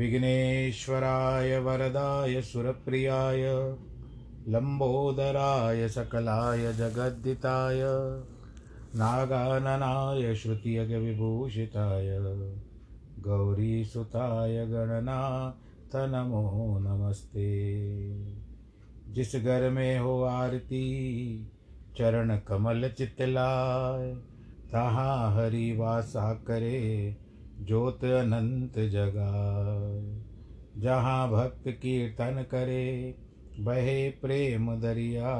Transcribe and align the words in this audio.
विघ्नेश्वराय 0.00 1.58
वरदाय 1.58 2.42
सुरप्रियाय 2.42 3.76
लम्बोदराय 4.48 5.88
सकलाय 5.88 6.72
जगद्दिताय, 6.72 7.80
नागाननाय 8.96 10.34
श्रुतियगविभूषिताय 10.34 12.18
गौरीसुताय 13.18 14.66
गणनाथ 14.66 15.96
नमो 15.96 16.78
नमस्ते। 16.80 17.74
जिस 19.12 19.36
घर 19.36 19.70
में 19.70 19.98
हो 19.98 20.22
आरती, 20.22 21.00
चरण 21.98 22.38
कमल 22.38 22.88
चितलाय, 22.98 24.14
तहाँ 24.72 25.36
हरि 25.36 25.76
वासा 25.76 26.34
करे 26.34 27.16
ज्योत 27.60 28.04
अनंत 28.04 28.78
जगाए। 28.78 30.22
जहाँ 30.82 31.30
भक्त 31.30 31.68
कीर्तन 31.68 32.46
करे, 32.50 33.14
बहे 33.60 34.10
प्रेम 34.10 34.80
दरिया। 34.80 35.32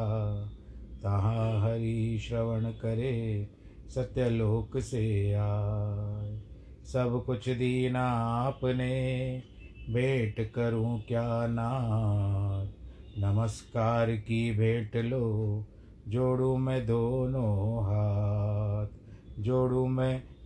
तहाँ 1.02 1.62
हरि 1.62 2.18
श्रवण 2.22 2.64
करे, 2.64 3.48
सत्यलोक 3.88 4.78
से 4.78 5.32
आए। 5.32 6.40
सब 6.92 7.22
कुछ 7.26 7.48
दीना 7.48 8.06
आपने, 8.22 9.42
भेंट 9.90 10.52
करूँ 10.52 11.02
क्या 11.08 11.46
नाथ 11.46 12.66
नमस्कार 13.18 14.10
की 14.10 14.52
भेंट 14.52 14.96
लो, 14.96 15.64
जोड़ू 16.08 16.56
मैं 16.56 16.86
दोनों 16.86 17.82
हाथ। 17.82 18.86
जोड़ू 19.42 19.86
मैं 19.86 20.29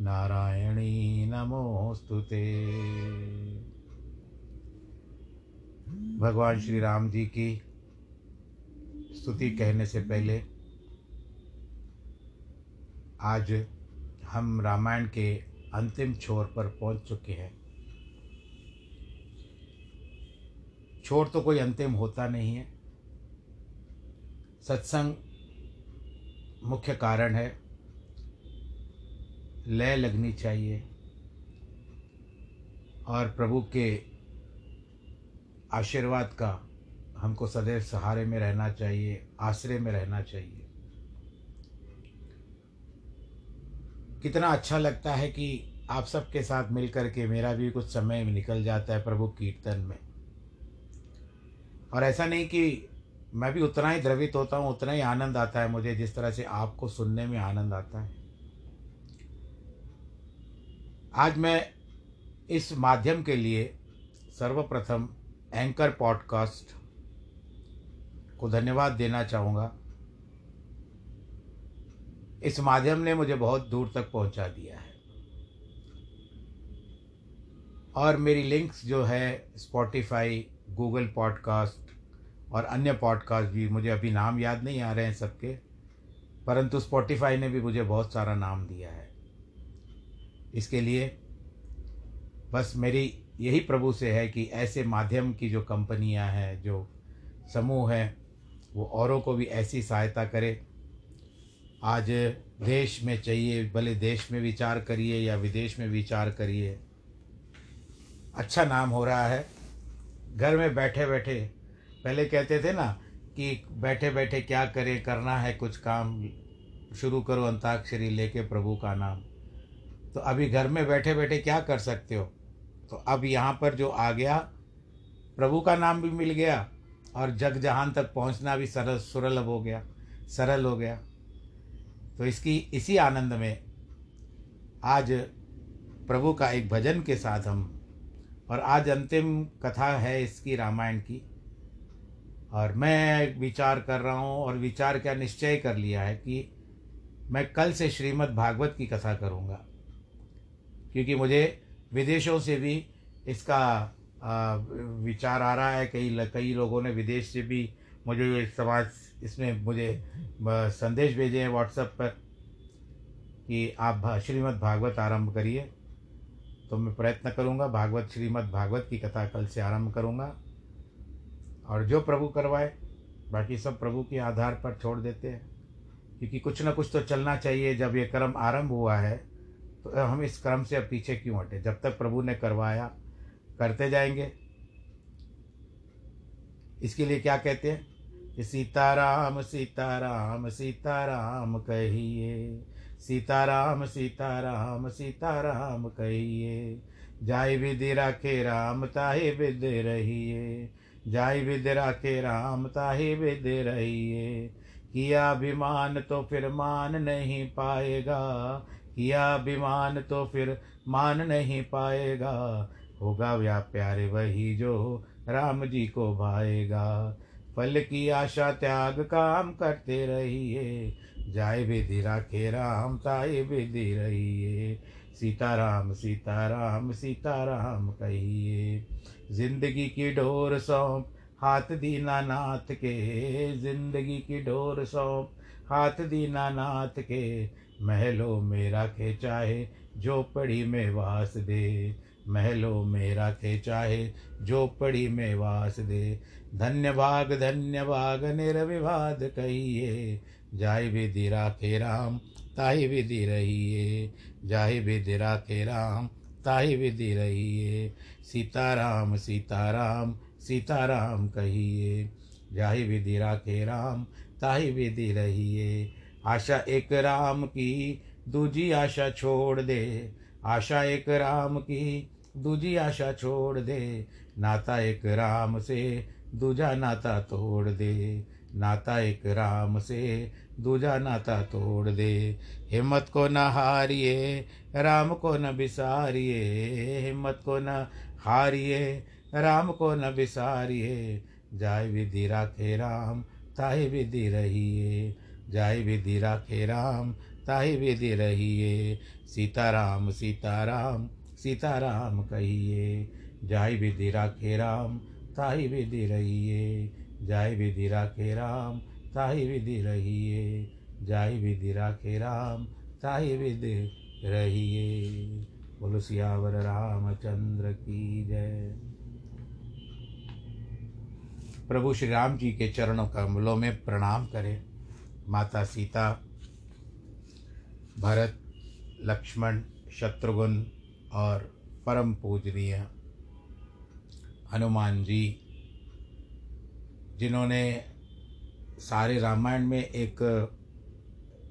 नारायणी 0.00 1.26
नमोऽस्तु 1.26 2.20
ते। 2.20 2.42
भगवान 6.18 6.60
श्री 6.60 6.80
राम 6.80 7.10
जी 7.10 7.26
की 7.26 7.62
स्तुति 9.14 9.50
कहने 9.50 9.86
से 9.86 10.00
पहले 10.00 10.42
आज 13.20 13.66
हम 14.24 14.60
रामायण 14.60 15.08
के 15.08 15.34
अंतिम 15.74 16.14
छोर 16.14 16.44
पर 16.46 16.66
पहुँच 16.66 17.02
चुके 17.02 17.32
हैं। 17.32 17.52
छोर 21.04 21.28
तो 21.28 21.40
कोई 21.40 21.58
अंतिम 21.58 21.92
होता 21.92 22.28
नहीं 22.28 22.56
है। 22.56 22.66
सत्संग 24.62 25.14
मुख्य 26.64 26.94
कारण 26.94 27.34
है। 27.34 27.67
लय 29.68 29.96
लगनी 29.96 30.32
चाहिए। 30.32 30.88
और 33.06 33.30
प्रभु 33.30 33.62
के 33.62 34.02
आशीर्वाद 35.72 36.26
का 36.26 36.68
हमको 37.18 37.46
सदैव 37.46 37.80
सहारे 37.80 38.24
में 38.24 38.38
रहना 38.38 38.72
चाहिए, 38.72 39.28
आश्रय 39.40 39.78
में 39.78 39.92
रहना 39.92 40.22
चाहिए। 40.22 40.64
कितना 44.22 44.48
अच्छा 44.48 44.78
लगता 44.78 45.14
है 45.14 45.28
कि 45.28 45.74
आप 45.90 46.04
सबके 46.04 46.42
साथ 46.42 46.70
मिल 46.72 46.88
कर 46.88 47.10
के 47.10 47.26
मेरा 47.26 47.52
भी 47.52 47.70
कुछ 47.70 47.84
समय 47.84 48.24
निकल 48.24 48.64
जाता 48.64 48.94
है 48.94 49.04
प्रभु 49.04 49.28
कीर्तन 49.28 49.80
में। 49.80 49.98
और 51.94 52.04
ऐसा 52.04 52.26
नहीं 52.26 52.46
कि 52.46 52.88
मैं 53.34 53.52
भी 53.52 53.62
उतना 53.62 53.90
ही 53.90 54.00
द्रवित 54.00 54.32
होता 54.34 54.56
हूँ, 54.56 54.70
उतना 54.70 54.92
ही 54.92 55.00
आनंद 55.00 55.36
आता 55.36 55.60
है 55.60 55.68
मुझे, 55.68 55.94
जिस 55.94 56.14
तरह 56.14 56.30
से 56.30 56.44
आपको 56.44 56.88
सुनने 56.88 57.26
में 57.26 57.38
आनंद 57.38 57.74
आता 57.74 58.02
है। 58.02 58.17
आज 61.18 61.38
मैं 61.38 61.70
इस 62.50 62.78
माध्यम 62.78 63.22
के 63.22 63.36
लिए 63.36 63.78
सर्वप्रथम 64.38 65.08
एंकर 65.54 65.90
पॉडकास्ट 65.90 66.76
को 68.38 68.50
धन्यवाद 68.50 68.92
देना 68.92 69.24
चाहूँगा। 69.24 69.72
इस 72.42 72.60
माध्यम 72.60 72.98
ने 72.98 73.14
मुझे 73.14 73.34
बहुत 73.34 73.68
दूर 73.68 73.92
तक 73.94 74.10
पहुँचा 74.10 74.48
दिया 74.48 74.78
है। 74.78 74.86
और 77.96 78.16
मेरी 78.16 78.42
लिंक्स 78.42 78.86
जो 78.86 79.04
है 79.04 79.52
स्पॉटिफाई 79.56 80.46
गूगल 80.70 81.06
पॉडकास्ट 81.06 81.90
और 82.52 82.64
अन्य 82.64 82.92
पॉडकास्ट 82.92 83.50
भी, 83.50 83.68
मुझे 83.68 83.88
अभी 83.88 84.10
नाम 84.10 84.40
याद 84.40 84.64
नहीं 84.64 84.80
आ 84.80 84.92
रहे 84.92 85.04
हैं 85.04 85.14
सबके, 85.14 85.54
परंतु 86.46 86.80
स्पॉटिफाई 86.80 87.36
ने 87.36 87.48
भी 87.48 87.60
मुझे 87.60 87.82
बहुत 87.82 88.12
सारा 88.12 88.34
नाम 88.34 88.66
दिया 88.66 88.90
है। 88.90 89.07
इसके 90.54 90.80
लिए 90.80 91.18
बस 92.52 92.72
मेरी 92.76 93.24
यही 93.40 93.60
प्रभु 93.60 93.92
से 93.92 94.12
है 94.12 94.28
कि 94.28 94.44
ऐसे 94.44 94.84
माध्यम 94.84 95.32
की 95.34 95.50
जो 95.50 95.62
कंपनियाँ 95.62 96.28
हैं, 96.28 96.62
जो 96.62 96.88
समूह 97.54 97.92
हैं, 97.92 98.16
वो 98.74 98.84
औरों 98.84 99.20
को 99.20 99.34
भी 99.34 99.44
ऐसी 99.44 99.82
सहायता 99.82 100.24
करे। 100.24 100.66
आज 101.84 102.10
देश 102.60 103.02
में 103.04 103.20
चाहिए, 103.22 103.70
भले 103.70 103.94
देश 103.94 104.32
में 104.32 104.40
विचार 104.40 104.80
करिए 104.80 105.20
या 105.20 105.36
विदेश 105.36 105.78
में 105.78 105.88
विचार 105.88 106.30
करिए 106.30 106.78
अच्छा 108.34 108.64
नाम 108.64 108.90
हो 108.90 109.04
रहा 109.04 109.26
है। 109.28 109.46
घर 110.36 110.56
में 110.56 110.74
बैठे 110.74 111.06
बैठे 111.06 111.40
पहले 112.04 112.24
कहते 112.24 112.58
थे 112.64 112.72
ना 112.72 113.00
कि 113.36 113.64
बैठे 113.70 114.10
बैठे 114.10 114.40
क्या 114.40 114.66
करें, 114.66 115.02
करना 115.02 115.38
है 115.38 115.52
कुछ 115.54 115.76
काम, 115.76 116.28
शुरू 116.96 117.20
करो 117.22 117.42
अंताक्षरी 117.42 118.10
लेके 118.10 118.40
प्रभु 118.40 118.76
का 118.76 118.94
नाम। 118.94 119.22
तो 120.14 120.20
अभी 120.20 120.48
घर 120.48 120.68
में 120.68 120.86
बैठे 120.88 121.14
बैठे 121.14 121.38
क्या 121.38 121.60
कर 121.60 121.78
सकते 121.78 122.14
हो? 122.14 122.24
तो 122.90 122.96
अब 122.96 123.24
यहाँ 123.24 123.58
पर 123.60 123.74
जो 123.74 123.88
आ 123.88 124.12
गया, 124.12 124.38
प्रभु 125.36 125.60
का 125.60 125.76
नाम 125.76 126.02
भी 126.02 126.10
मिल 126.10 126.30
गया 126.30 126.68
और 127.16 127.30
जग 127.30 127.56
जहान 127.56 127.92
तक 127.92 128.12
पहुँचना 128.14 128.56
भी 128.56 128.66
सरल 128.66 128.98
सुलभ 128.98 129.44
हो 129.44 129.60
गया, 129.60 129.82
सरल 130.28 130.64
हो 130.64 130.76
गया। 130.76 130.96
तो 132.18 132.24
इसकी, 132.24 132.56
इसी 132.56 132.96
आनंद 132.96 133.32
में 133.32 133.64
आज 134.84 135.12
प्रभु 136.08 136.32
का 136.32 136.50
एक 136.50 136.68
भजन 136.68 137.02
के 137.02 137.16
साथ 137.16 137.40
हम, 137.40 137.80
और 138.50 138.60
आज 138.60 138.88
अंतिम 138.88 139.44
कथा 139.44 139.98
है 139.98 140.22
इसकी 140.22 140.56
रामायण 140.56 141.00
की। 141.00 141.22
और 142.52 142.72
मैं 142.72 143.38
विचार 143.38 143.80
कर 143.80 144.00
रहा 144.00 144.14
हूँ 144.14 144.42
और 144.44 144.56
विचार 144.56 144.98
क्या 144.98 145.14
निश्चय 145.14 145.56
कर 145.56 145.76
लिया 145.76 146.02
है 146.02 146.14
कि 146.14 146.54
मैं 147.30 147.52
कल 147.52 147.72
से 147.72 147.90
श्रीमद् 147.90 148.34
भागवत 148.34 148.74
की 148.78 148.86
कथा 148.86 149.14
करूँगा। 149.14 149.64
क्योंकि 150.98 151.14
मुझे 151.14 151.40
विदेशों 151.94 152.38
से 152.40 152.54
भी 152.56 152.72
इसका 153.28 153.60
विचार 155.04 155.42
आ 155.42 155.54
रहा 155.54 155.70
है। 155.70 155.86
कई 155.86 156.26
कई 156.34 156.52
लोगों 156.54 156.80
ने 156.82 156.90
विदेश 156.90 157.28
से 157.28 157.42
भी 157.42 157.60
मुझे 158.06 158.46
समाज, 158.46 158.86
इसमें 159.22 159.60
मुझे 159.62 160.10
संदेश 160.42 161.16
भेजे 161.16 161.42
हैं 161.42 161.48
व्हाट्सएप 161.48 161.92
पर 161.98 162.08
कि 163.46 163.70
आप 163.80 164.18
श्रीमद् 164.18 164.58
भागवत 164.60 164.98
आरंभ 164.98 165.34
करिए। 165.34 165.60
तो 166.70 166.76
मैं 166.76 166.94
प्रयत्न 166.94 167.30
करूँगा 167.30 167.68
भागवत, 167.68 168.10
श्रीमद् 168.14 168.50
भागवत 168.50 168.86
की 168.90 168.98
कथा 168.98 169.26
कल 169.28 169.46
से 169.46 169.60
आरंभ 169.60 169.94
करूँगा। 169.94 170.34
और 171.68 171.86
जो 171.86 172.00
प्रभु 172.00 172.28
करवाए, 172.28 172.72
बाकी 173.30 173.58
सब 173.58 173.78
प्रभु 173.80 174.02
के 174.02 174.18
आधार 174.18 174.54
पर 174.54 174.78
छोड़ 174.82 174.98
देते 174.98 175.28
हैं। 175.28 175.46
क्योंकि 176.18 176.38
कुछ 176.40 176.62
ना 176.62 176.72
कुछ 176.72 176.90
तो 176.92 177.02
चलना 177.02 177.36
चाहिए। 177.36 177.74
जब 177.76 177.96
ये 177.96 178.06
कर्म 178.06 178.34
आरंभ 178.36 178.70
हुआ 178.70 178.96
है 178.96 179.27
तो 179.84 180.00
हम 180.00 180.22
इस 180.22 180.42
क्रम 180.42 180.62
से 180.62 180.76
अब 180.76 180.82
पीछे 180.82 181.16
क्यों 181.16 181.40
हटे? 181.40 181.60
जब 181.60 181.80
तक 181.80 181.98
प्रभु 181.98 182.22
ने 182.22 182.34
करवाया, 182.34 182.90
करते 183.58 183.90
जाएँगे। 183.90 184.32
इसके 186.82 187.06
लिए 187.06 187.20
क्या 187.20 187.36
कहते 187.36 187.70
हैं? 187.70 187.98
कि 188.36 188.44
सीताराम 188.44 189.40
सीताराम 189.40 190.48
सीताराम 190.48 191.58
कहिए, 191.58 192.62
सीताराम 193.00 193.84
सीताराम 193.84 194.88
सीताराम 194.88 195.88
कहिए, 195.88 196.82
जाय 197.22 197.56
विधि 197.56 197.94
राखे 197.94 198.42
राम, 198.42 198.86
ताहे 198.86 199.30
विद 199.30 199.60
रहिए, 199.64 200.68
जाय 201.08 201.40
विद 201.40 201.68
राखे 201.68 202.20
राम, 202.20 202.68
ताहे 202.68 203.14
विद 203.14 203.44
रहिए, 203.46 204.50
किया 204.92 205.30
अभिमान 205.30 206.00
तो 206.00 206.22
फिर 206.22 206.48
मान 206.48 206.96
नहीं 207.02 207.50
पाएगा 207.50 208.66
किया 208.98 209.24
अभिमान 209.34 210.00
तो 210.02 210.24
फिर 210.26 210.56
मान 210.88 211.20
नहीं 211.22 211.62
पाएगा। 211.64 212.34
होगा 213.02 213.34
व्या 213.36 213.58
प्यारे, 213.72 214.06
वही 214.06 214.54
जो 214.56 215.04
राम 215.28 215.64
जी 215.64 215.86
को 215.86 216.12
भाएगा। 216.16 217.16
फल 217.56 217.80
की 217.80 218.08
आशा 218.10 218.50
त्याग 218.52 219.00
काम 219.04 219.52
करते 219.52 220.04
रहिए 220.06 220.96
जाय 221.28 221.64
विधि 221.64 222.00
राखे 222.00 222.50
राम, 222.50 222.96
ताए 222.98 223.40
विधि 223.42 223.92
रहिए। 223.94 224.74
सीताराम 225.14 225.92
सीताराम 225.92 226.90
सीताराम 226.92 227.88
कहिए, 227.92 228.84
ज़िंदगी 229.32 229.88
की 229.88 230.10
डोर 230.14 230.58
सौंप 230.58 231.08
हाथ 231.42 231.72
दीना 231.72 232.20
नाथ 232.20 232.72
के। 232.74 233.56
ज़िंदगी 233.58 234.18
की 234.18 234.40
डोर 234.42 234.84
सौंप 234.84 235.32
हाथ 235.70 236.00
दीना 236.02 236.48
नाथ 236.50 237.00
के 237.02 237.46
महलों 237.82 238.40
मेरा 238.40 238.82
राखे 238.82 239.14
चाहे 239.14 239.68
झोपड़ी 239.98 240.64
में 240.64 240.90
वास 240.90 241.36
दे। 241.36 241.96
महलों 242.28 242.84
मेरा 242.84 243.26
राखे 243.26 243.58
चाहे 243.58 244.10
झोपड़ी 244.42 245.08
में 245.08 245.34
वास 245.34 245.80
दे। 245.80 246.18
धन्य 246.54 246.92
भाग 246.92 247.32
धन्य 247.32 247.84
भाग 247.84 248.24
निर्विवाद 248.24 249.18
कहिए। 249.22 250.20
जाय 250.54 250.88
विधि 250.88 251.28
राखे 251.28 251.78
राम, 251.78 252.18
ताहि 252.56 252.86
विधि 252.86 253.26
रहिए। 253.26 254.12
जाहि 254.44 254.80
विधि 254.80 255.16
राखे 255.16 255.64
राम, 255.64 256.06
ताहि 256.44 256.76
विधि 256.76 257.14
रहिए। 257.14 257.92
सीताराम 258.32 259.16
सीताराम 259.16 260.18
सीताराम 260.40 261.28
कहिए। 261.28 262.10
जाहि 262.52 262.82
विधि 262.82 263.18
राखे 263.18 263.64
राम, 263.64 264.04
ताहि 264.40 264.70
विधि 264.70 265.12
रहिए। 265.12 265.92
आशा 266.28 266.56
एक 266.56 266.92
राम 266.92 267.46
की, 267.46 268.02
दूजी 268.28 268.70
आशा 268.70 269.10
छोड़ 269.10 269.60
दे। 269.60 270.12
आशा 270.44 270.84
एक 270.84 271.08
राम 271.08 271.58
की, 271.58 272.10
दूजी 272.36 272.76
आशा 272.76 273.12
छोड़ 273.12 273.58
दे। 273.58 274.06
नाता 274.38 274.80
एक 274.80 275.06
राम 275.06 275.60
से, 275.60 276.08
दूजा 276.34 276.74
नाता 276.74 277.20
तोड़ 277.20 277.68
दे। 277.68 278.24
नाता 278.54 279.00
एक 279.00 279.26
राम 279.26 279.78
से, 279.78 280.32
दूजा 280.60 280.98
नाता 280.98 281.42
तोड़ 281.42 281.88
दे। 281.88 282.38
हिम्मत 282.70 283.06
को 283.12 283.28
न 283.28 283.36
हारिए, 283.36 284.46
राम 284.74 285.14
को 285.14 285.38
न 285.38 285.56
बिसारिए। 285.56 286.54
हिम्मत 286.98 287.40
को 287.44 287.58
न 287.58 287.86
हारिए, 288.18 289.04
राम 289.34 289.72
को 289.72 289.94
न 289.94 290.14
बिसारिए। 290.14 291.22
जाय 291.54 291.88
विधि 291.88 292.26
राखे 292.26 292.76
राम, 292.76 293.22
ताहि 293.56 293.86
विधि 293.86 294.28
रहिए। 294.28 295.16
जाय 295.50 295.82
विधि 295.82 296.18
राखे 296.18 296.66
राम, 296.66 297.12
ताहि 297.46 297.76
विधि 297.76 298.14
रहिए 298.14 298.98
सीताराम 299.26 300.10
सीताराम 300.10 301.08
सीताराम 301.42 302.22
कहिए 302.22 303.08
जाय 303.44 303.74
विधि 303.74 304.10
राखे 304.10 304.56
राम, 304.56 304.98
ताहि 305.36 305.68
विधि 305.68 306.06
रहिए 306.06 306.92
जाय 307.22 307.54
विधि 307.54 307.88
राखे 307.88 308.34
राम, 308.34 308.78
ताहि 309.14 309.46
विधि 309.46 309.82
रहिए 309.82 310.70
जाय 311.02 311.38
विधि 311.38 311.72
राखे 311.72 312.18
राम, 312.18 312.64
ताहि 313.02 313.36
विधि 313.36 313.74
रहिए 314.24 315.46
बोलो 315.80 316.00
सियावर 316.00 316.50
रामचंद्र 316.50 317.72
की 317.72 318.24
जय। 318.24 318.74
प्रभु 321.68 321.94
श्री 321.94 322.08
राम 322.08 322.38
जी 322.38 322.52
के 322.52 322.68
चरणों 322.68 323.06
कमलों 323.06 323.56
में 323.56 323.84
प्रणाम 323.84 324.26
करें। 324.26 324.67
माता 325.28 325.64
सीता, 325.64 326.24
भरत, 327.98 328.38
लक्ष्मण, 329.00 329.62
शत्रुघ्न 329.92 330.66
और 331.12 331.38
परम 331.86 332.14
पूजनीय 332.14 332.86
हनुमान 334.52 335.04
जी, 335.04 335.40
जिन्होंने 337.16 337.84
सारे 338.78 339.18
रामायण 339.18 339.66
में 339.66 339.84
एक 339.84 340.22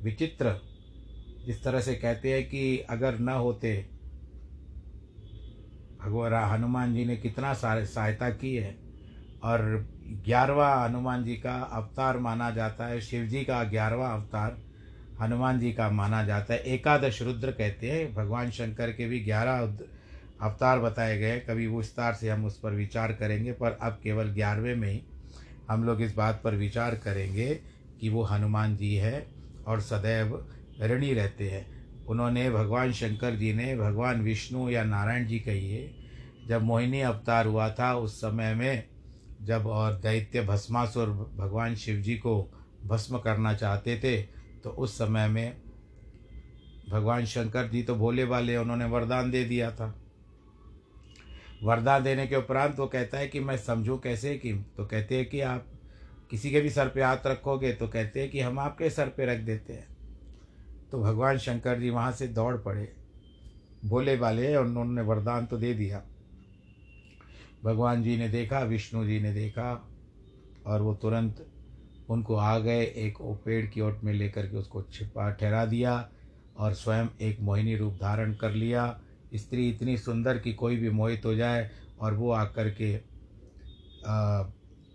विचित्र, 0.01 0.61
जिस 1.45 1.63
तरह 1.63 1.81
से 1.81 1.95
कहते 1.95 2.33
हैं 2.33 2.49
कि 2.49 2.79
अगर 2.79 3.19
न 3.19 3.29
होते, 3.29 3.89
भगवान 6.01 6.33
हनुमान 6.33 6.93
जी 6.93 7.05
ने 7.05 7.17
कितना 7.17 7.53
सारे 7.53 7.85
सहायता 7.85 8.29
की 8.29 8.55
है 8.55 8.77
और 9.43 9.89
ग्यारहवा 10.07 10.73
हनुमान 10.75 11.23
जी 11.23 11.35
का 11.35 11.55
अवतार 11.73 12.17
माना 12.17 12.49
जाता 12.51 12.85
है, 12.85 12.99
शिव 13.01 13.25
जी 13.25 13.43
का 13.43 13.63
ग्यारहवा 13.63 14.07
अवतार 14.07 14.57
हनुमान 15.21 15.59
जी 15.59 15.71
का 15.73 15.89
माना 15.89 16.23
जाता 16.23 16.53
है। 16.53 16.59
एकादश 16.59 17.21
रुद्र 17.21 17.51
कहते 17.51 17.91
हैं, 17.91 18.13
भगवान 18.15 18.51
शंकर 18.51 18.91
के 18.91 19.07
भी 19.07 19.19
ग्यारह 19.19 19.77
अवतार 20.41 20.79
बताए 20.79 21.17
गए 21.17 21.39
कभी 21.39 21.67
विस्तार 21.67 22.13
से 22.13 22.29
हम 22.29 22.45
उस 22.45 22.59
पर 22.59 22.71
विचार 22.71 23.11
करेंगे, 23.11 23.51
पर 23.51 23.77
अब 23.81 23.99
केवल 24.03 24.25
ग्यारहवें 24.25 24.75
में 24.75 24.91
ही 24.91 25.01
हम 25.69 25.83
लोग 25.83 26.01
इस 26.01 26.15
बात 26.15 26.41
पर 26.43 26.55
विचार 26.55 26.95
करेंगे 26.95 27.53
कि 28.01 28.09
वो 28.09 28.23
हनुमान 28.23 28.75
जी 28.75 28.95
है 28.95 29.25
और 29.67 29.81
सदैव 29.81 30.45
ऋणी 30.81 31.13
रहते 31.13 31.49
हैं। 31.49 31.65
उन्होंने 32.05 32.49
भगवान 32.51 32.91
शंकर 32.91 33.35
जी 33.35 33.53
ने 33.53 33.75
भगवान 33.77 34.21
विष्णु 34.21 34.69
या 34.69 34.83
नारायण 34.83 35.25
जी 35.27 35.39
कहिए, 35.39 35.89
जब 36.47 36.61
मोहिनी 36.61 37.01
अवतार 37.01 37.45
हुआ 37.45 37.69
था, 37.69 37.93
उस 37.95 38.17
समय 38.17 38.53
में 38.55 38.83
जब 39.41 39.67
और 39.67 39.93
दैत्य 39.93 40.41
भस्मासुर 40.41 41.09
भगवान 41.37 41.75
शिव 41.75 42.01
जी 42.01 42.15
को 42.15 42.41
भस्म 42.85 43.17
करना 43.17 43.53
चाहते 43.53 43.97
थे 43.97 44.17
तो 44.63 44.69
उस 44.69 44.97
समय 44.97 45.27
में 45.27 45.57
भगवान 46.89 47.25
शंकर 47.25 47.67
जी 47.67 47.83
तो 47.83 47.95
भोले 47.95 48.23
वाले 48.23 48.57
उन्होंने 48.57 48.85
वरदान 48.85 49.31
दे 49.31 49.43
दिया 49.45 49.71
था। 49.71 49.93
वरदान 51.63 52.03
देने 52.03 52.27
के 52.27 52.35
उपरांत 52.35 52.79
वो 52.79 52.87
कहता 52.87 53.17
है 53.17 53.27
कि 53.27 53.39
मैं 53.39 53.57
समझूं 53.57 53.97
कैसे 53.97 54.35
कि 54.37 54.53
तो 54.77 54.85
कहते 54.85 55.17
हैं 55.17 55.29
कि 55.29 55.41
आप 55.41 55.65
किसी 56.29 56.51
के 56.51 56.61
भी 56.61 56.69
सर 56.69 56.87
पे 56.87 57.03
हाथ 57.03 57.27
रखोगे 57.27 57.73
तो 57.73 57.87
कहते 57.87 58.21
हैं 58.21 58.29
कि 58.31 58.39
हम 58.39 58.59
आपके 58.59 58.89
सर 58.89 59.07
पे 59.07 59.25
रख 59.25 59.39
देते 59.39 59.73
हैं। 59.73 59.87
तो 60.91 61.01
भगवान 61.01 61.37
शंकर 61.37 61.79
जी 61.79 61.89
वहाँ 61.89 62.11
से 62.11 62.27
दौड़ 62.27 62.55
पड़े। 62.57 62.91
भोले 63.85 64.15
वाले 64.17 64.55
उन्होंने 64.55 65.01
वरदान 65.01 65.45
तो 65.45 65.57
दे 65.57 65.73
दिया। 65.73 66.01
भगवान 67.63 68.03
जी 68.03 68.17
ने 68.17 68.29
देखा, 68.29 68.59
विष्णु 68.59 69.05
जी 69.05 69.19
ने 69.19 69.33
देखा, 69.33 69.71
और 70.65 70.81
वो 70.81 70.93
तुरंत 70.93 71.45
उनको 72.09 72.35
आ 72.35 72.57
गए, 72.59 72.83
एक 72.83 73.21
वो 73.21 73.33
पेड़ 73.45 73.65
की 73.65 73.81
ओट 73.81 74.03
में 74.03 74.13
लेकर 74.13 74.47
के 74.47 74.57
उसको 74.57 74.81
छिपा, 74.83 75.29
ठहरा 75.31 75.65
दिया, 75.65 76.09
और 76.57 76.73
स्वयं 76.73 77.07
एक 77.21 77.39
मोहिनी 77.41 77.75
रूप 77.75 77.93
धारण 77.93 78.33
कर 78.33 78.51
लिया। 78.51 78.99
स्त्री 79.35 79.69
इतनी 79.69 79.97
सुंदर 79.97 80.37
कि 80.37 80.53
कोई 80.53 80.77
भी 80.77 80.89
मोहित 80.89 81.25
हो 81.25 81.35
जाए, 81.35 81.69
और 81.99 82.13
वो 82.13 82.31
आकर 82.31 82.69
के 82.81 82.93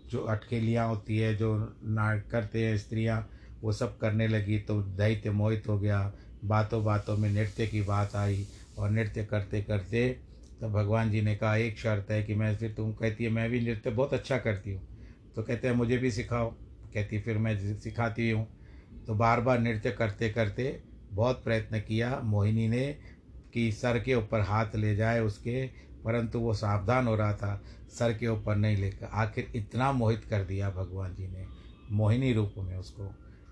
जो 0.09 0.19
अटकेलियाँ 0.19 0.87
होती 0.87 1.17
है, 1.17 1.35
जो 1.35 1.55
ना 1.83 2.15
करते 2.31 2.65
हैं 2.65 2.77
स्त्रियाँ, 2.77 3.29
वो 3.61 3.71
सब 3.71 3.97
करने 3.97 4.27
लगी 4.27 4.57
तो 4.59 4.81
दैत्य 4.81 5.31
मोहित 5.31 5.67
हो 5.67 5.79
गया। 5.79 6.11
बातों 6.45 6.83
बातों 6.83 7.17
में 7.17 7.29
नृत्य 7.29 7.67
की 7.67 7.81
बात 7.81 8.15
आई, 8.15 8.45
और 8.77 8.89
नृत्य 8.89 9.23
करते 9.25 9.61
करते 9.61 10.19
तो 10.63 10.69
भगवान 10.69 11.11
जी 11.11 11.21
ने 11.21 11.35
कहा, 11.35 11.55
एक 11.55 11.77
शर्त 11.77 12.11
है 12.11 12.23
कि 12.23 12.35
मैं 12.35 12.75
तुम, 12.75 12.91
कहती 12.93 13.23
है, 13.23 13.29
मैं 13.29 13.49
भी 13.49 13.59
नृत्य 13.61 13.89
बहुत 13.89 14.13
अच्छा 14.13 14.37
करती 14.37 14.71
हूँ। 14.71 14.81
तो 15.35 15.43
कहते 15.43 15.67
हैं, 15.67 15.75
मुझे 15.75 15.97
भी 15.97 16.11
सिखाओ। 16.11 16.49
कहती 16.93 17.19
फिर 17.19 17.37
मैं 17.37 17.79
सिखाती 17.79 18.29
हूँ। 18.29 18.47
तो 19.07 19.15
बार 19.15 19.41
बार 19.41 19.59
नृत्य 19.59 19.91
करते 19.91 20.29
करते 20.29 20.83
बहुत 21.11 21.43
प्रयत्न 21.43 21.79
किया। 21.79 22.21
मोहिनी 22.23 22.67
ने 22.67 22.97
कि 23.53 23.71
सर 23.71 23.99
के 23.99 24.15
ऊपर 24.15 24.39
हाथ 24.39 24.75
ले 24.75 24.95
जाए 24.95 25.19
उसके, 25.19 25.67
परंतु 26.05 26.39
वो 26.39 26.53
सावधान 26.53 27.07
हो 27.07 27.15
रहा 27.15 27.33
था। 27.33 27.61
सर 27.89 28.13
के 28.13 28.27
ऊपर 28.27 28.55
नहीं 28.55 28.77
लेकर 28.77 29.05
आखिर 29.05 29.51
इतना 29.55 29.91
मोहित 29.91 30.23
कर 30.23 30.43
दिया 30.43 30.69
भगवान 30.69 31.15
जी 31.15 31.27
ने, 31.27 31.45
मोहिनी 31.91 32.33
रूप 32.33 32.53
में 32.57 32.77
उसको, 32.77 33.07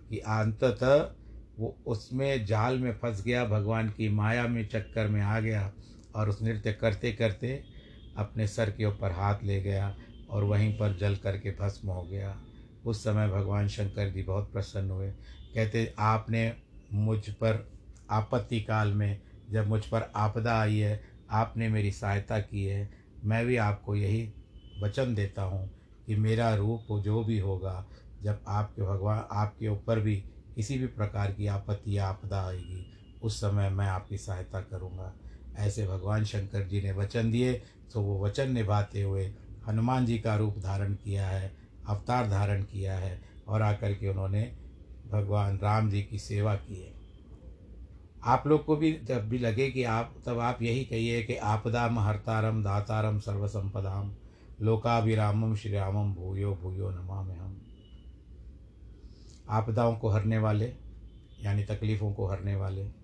कि 0.09 0.17
अंततः 0.17 1.11
वो 1.59 1.77
उसमें 1.85 2.45
जाल 2.45 2.79
में 2.79 2.91
फंस 2.93 3.23
गया, 3.23 3.45
भगवान 3.45 3.89
की 3.89 4.09
माया 4.09 4.47
में 4.47 4.67
चक्कर 4.67 5.07
में 5.07 5.21
आ 5.21 5.39
गया। 5.39 5.71
और 6.15 6.29
उस 6.29 6.41
नृत्य 6.41 6.73
करते 6.73 7.11
करते 7.11 7.63
अपने 8.17 8.47
सर 8.47 8.71
के 8.71 8.85
ऊपर 8.85 9.11
हाथ 9.11 9.43
ले 9.43 9.61
गया 9.61 9.95
और 10.29 10.43
वहीं 10.43 10.73
पर 10.73 10.97
जल 10.97 11.15
करके 11.15 11.51
भस्म 11.51 11.89
हो 11.89 12.03
गया। 12.03 12.37
उस 12.85 13.03
समय 13.03 13.27
भगवान 13.27 13.67
शंकर 13.67 14.09
जी 14.09 14.23
बहुत 14.23 14.51
प्रसन्न 14.53 14.89
हुए। 14.89 15.11
कहते, 15.55 15.93
आपने 15.99 16.53
मुझ 16.93 17.29
पर 17.29 17.71
आपत्ति 18.09 18.61
काल 18.61 18.93
में 18.93 19.21
जब 19.51 19.67
मुझ 19.67 19.85
पर 19.85 20.11
आपदा 20.15 20.61
आई 20.61 20.77
है, 20.77 21.03
आपने 21.29 21.69
मेरी 21.69 21.91
सहायता 21.91 22.39
की 22.39 22.65
है। 22.65 22.89
मैं 23.23 23.45
भी 23.45 23.57
आपको 23.57 23.95
यही 23.95 24.33
वचन 24.83 25.15
देता 25.15 25.41
हूँ 25.41 25.69
कि 26.07 26.15
मेरा 26.15 26.55
रूप 26.55 26.87
जो 27.03 27.23
भी 27.23 27.39
होगा, 27.39 27.85
जब 28.23 28.39
आपके 28.47 28.81
भगवान, 28.81 29.23
आपके 29.31 29.67
ऊपर 29.67 29.99
भी 29.99 30.15
किसी 30.55 30.77
भी 30.77 30.87
प्रकार 30.87 31.31
की 31.31 31.47
आपत्ति 31.47 31.97
या 31.97 32.07
आपदा 32.07 32.47
आएगी, 32.47 32.85
उस 33.23 33.41
समय 33.41 33.69
मैं 33.69 33.87
आपकी 33.87 34.17
सहायता 34.17 34.61
करूँगा। 34.61 35.13
ऐसे 35.57 35.87
भगवान 35.87 36.23
शंकर 36.23 36.67
जी 36.67 36.81
ने 36.81 36.91
वचन 36.91 37.31
दिए 37.31 37.61
तो 37.93 38.01
वो 38.01 38.25
वचन 38.25 38.51
निभाते 38.51 39.01
हुए 39.01 39.33
हनुमान 39.67 40.05
जी 40.05 40.19
का 40.19 40.35
रूप 40.35 40.57
धारण 40.57 40.93
किया 40.93 41.27
है, 41.27 41.51
अवतार 41.87 42.29
धारण 42.29 42.63
किया 42.63 42.97
है, 42.97 43.21
और 43.47 43.61
आकर 43.61 43.93
के 43.93 44.07
उन्होंने 44.07 44.55
भगवान 45.11 45.57
राम 45.57 45.89
जी 45.89 46.03
की 46.03 46.19
सेवा 46.19 46.55
की 46.55 46.81
है। 46.81 46.93
आप 48.23 48.43
लोग 48.47 48.65
को 48.65 48.75
भी 48.75 48.99
जब 49.03 49.29
भी 49.29 49.37
लगे 49.37 49.71
कि 49.71 49.83
आप, 49.83 50.15
तब 50.25 50.39
आप 50.39 50.61
यही 50.61 50.85
कहिए 50.85 51.23
कि 51.23 51.35
आपदाम 51.35 51.99
हरतारम 51.99 52.63
दातारम 52.63 53.19
सर्वसंपदाम, 53.19 54.11
लोकाभिरामम 54.61 55.55
श्री 55.55 55.71
रामम 55.71 56.13
भूयो 56.13 56.55
भूयो 56.55 56.89
नमा 56.89 57.21
में 57.21 57.35
हम। 57.35 57.61
आपदाओं 59.49 59.95
को 59.95 60.09
हरने 60.09 60.37
वाले, 60.37 60.73
यानी 61.43 61.63
तकलीफ़ों 61.63 62.13
को 62.13 62.27
हरने 62.27 62.55
वाले 62.55 63.00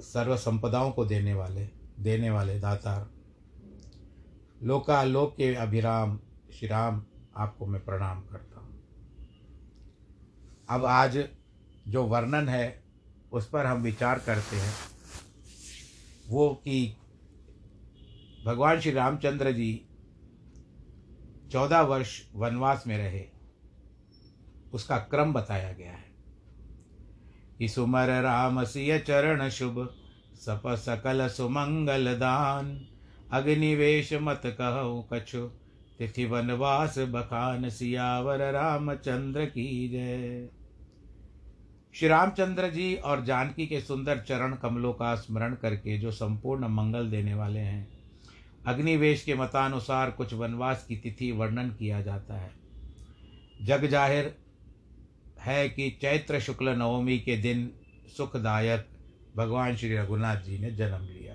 सर्व 0.00 0.36
संपदाओं 0.36 0.90
को 0.92 1.04
देने 1.04 1.34
वाले 1.34 1.68
देने 2.00 2.30
वाले 2.30 2.60
दातार। 2.60 3.10
लोकालोक 4.62 5.36
के 5.36 5.54
अभिराम, 5.54 6.20
श्री 6.54 6.68
राम, 6.68 7.04
आपको 7.36 7.66
मैं 7.66 7.84
प्रणाम 7.84 8.20
करता 8.20 8.60
हूँ। 8.60 8.80
अब 10.68 10.84
आज 10.84 11.28
जो 11.88 12.04
वर्णन 12.04 12.48
है, 12.48 12.84
उस 13.32 13.48
पर 13.48 13.66
हम 13.66 13.82
विचार 13.82 14.18
करते 14.18 14.56
हैं। 14.56 14.74
वो 16.28 16.54
कि 16.64 16.96
भगवान 18.46 18.80
श्री 18.80 18.92
रामचंद्र 18.92 19.52
जी 19.52 19.86
चौदह 21.52 21.80
वर्ष 21.80 22.22
वनवास 22.34 22.84
में 22.86 22.98
रहे, 22.98 23.24
उसका 24.72 24.98
क्रम 24.98 25.32
बताया 25.32 25.72
गया 25.72 25.92
है। 25.92 26.05
कि 27.58 27.68
सुमर 27.68 28.10
राम 28.22 28.62
सिय 28.64 28.98
चरण 28.98 29.48
शुभ, 29.48 29.88
सप 30.36 30.62
सकल 30.76 31.26
सुमंगल 31.28 32.12
दान। 32.14 32.78
अग्निवेश 33.32 34.12
मत 34.12 34.42
कहो 34.60 35.08
कछु, 35.12 35.38
तिथि 35.98 36.24
वनवास 36.24 36.98
बखान 37.08 37.68
सियावर 37.70 38.50
रामचंद्र 38.52 39.44
की 39.46 39.88
जय। 39.88 40.48
श्री 41.94 42.08
रामचंद्र 42.08 42.68
जी 42.70 42.94
और 42.94 43.24
जानकी 43.24 43.66
के 43.66 43.80
सुंदर 43.80 44.18
चरण 44.18 44.54
कमलों 44.54 44.92
का 44.92 45.14
स्मरण 45.14 45.54
करके 45.54 45.98
जो 45.98 46.10
संपूर्ण 46.10 46.68
मंगल 46.68 47.10
देने 47.10 47.34
वाले 47.34 47.60
हैं, 47.60 47.86
अग्निवेश 48.66 49.22
के 49.24 49.34
मतानुसार 49.34 50.10
कुछ 50.10 50.34
वनवास 50.34 50.84
की 50.88 50.96
तिथि 50.96 51.30
वर्णन 51.32 51.70
किया 51.70 52.00
जाता 52.02 52.34
है। 52.34 52.50
जग 53.62 53.86
ज़ाहिर 53.86 54.34
है 55.46 55.68
कि 55.68 55.90
चैत्र 55.90 56.40
शुक्ल 56.40 56.68
नवमी 56.68 57.18
के 57.18 57.36
दिन 57.36 57.70
सुखदायक 58.16 58.88
भगवान 59.36 59.76
श्री 59.76 59.96
रघुनाथ 59.96 60.36
जी 60.36 60.58
ने 60.58 60.70
जन्म 60.70 61.04
लिया। 61.04 61.34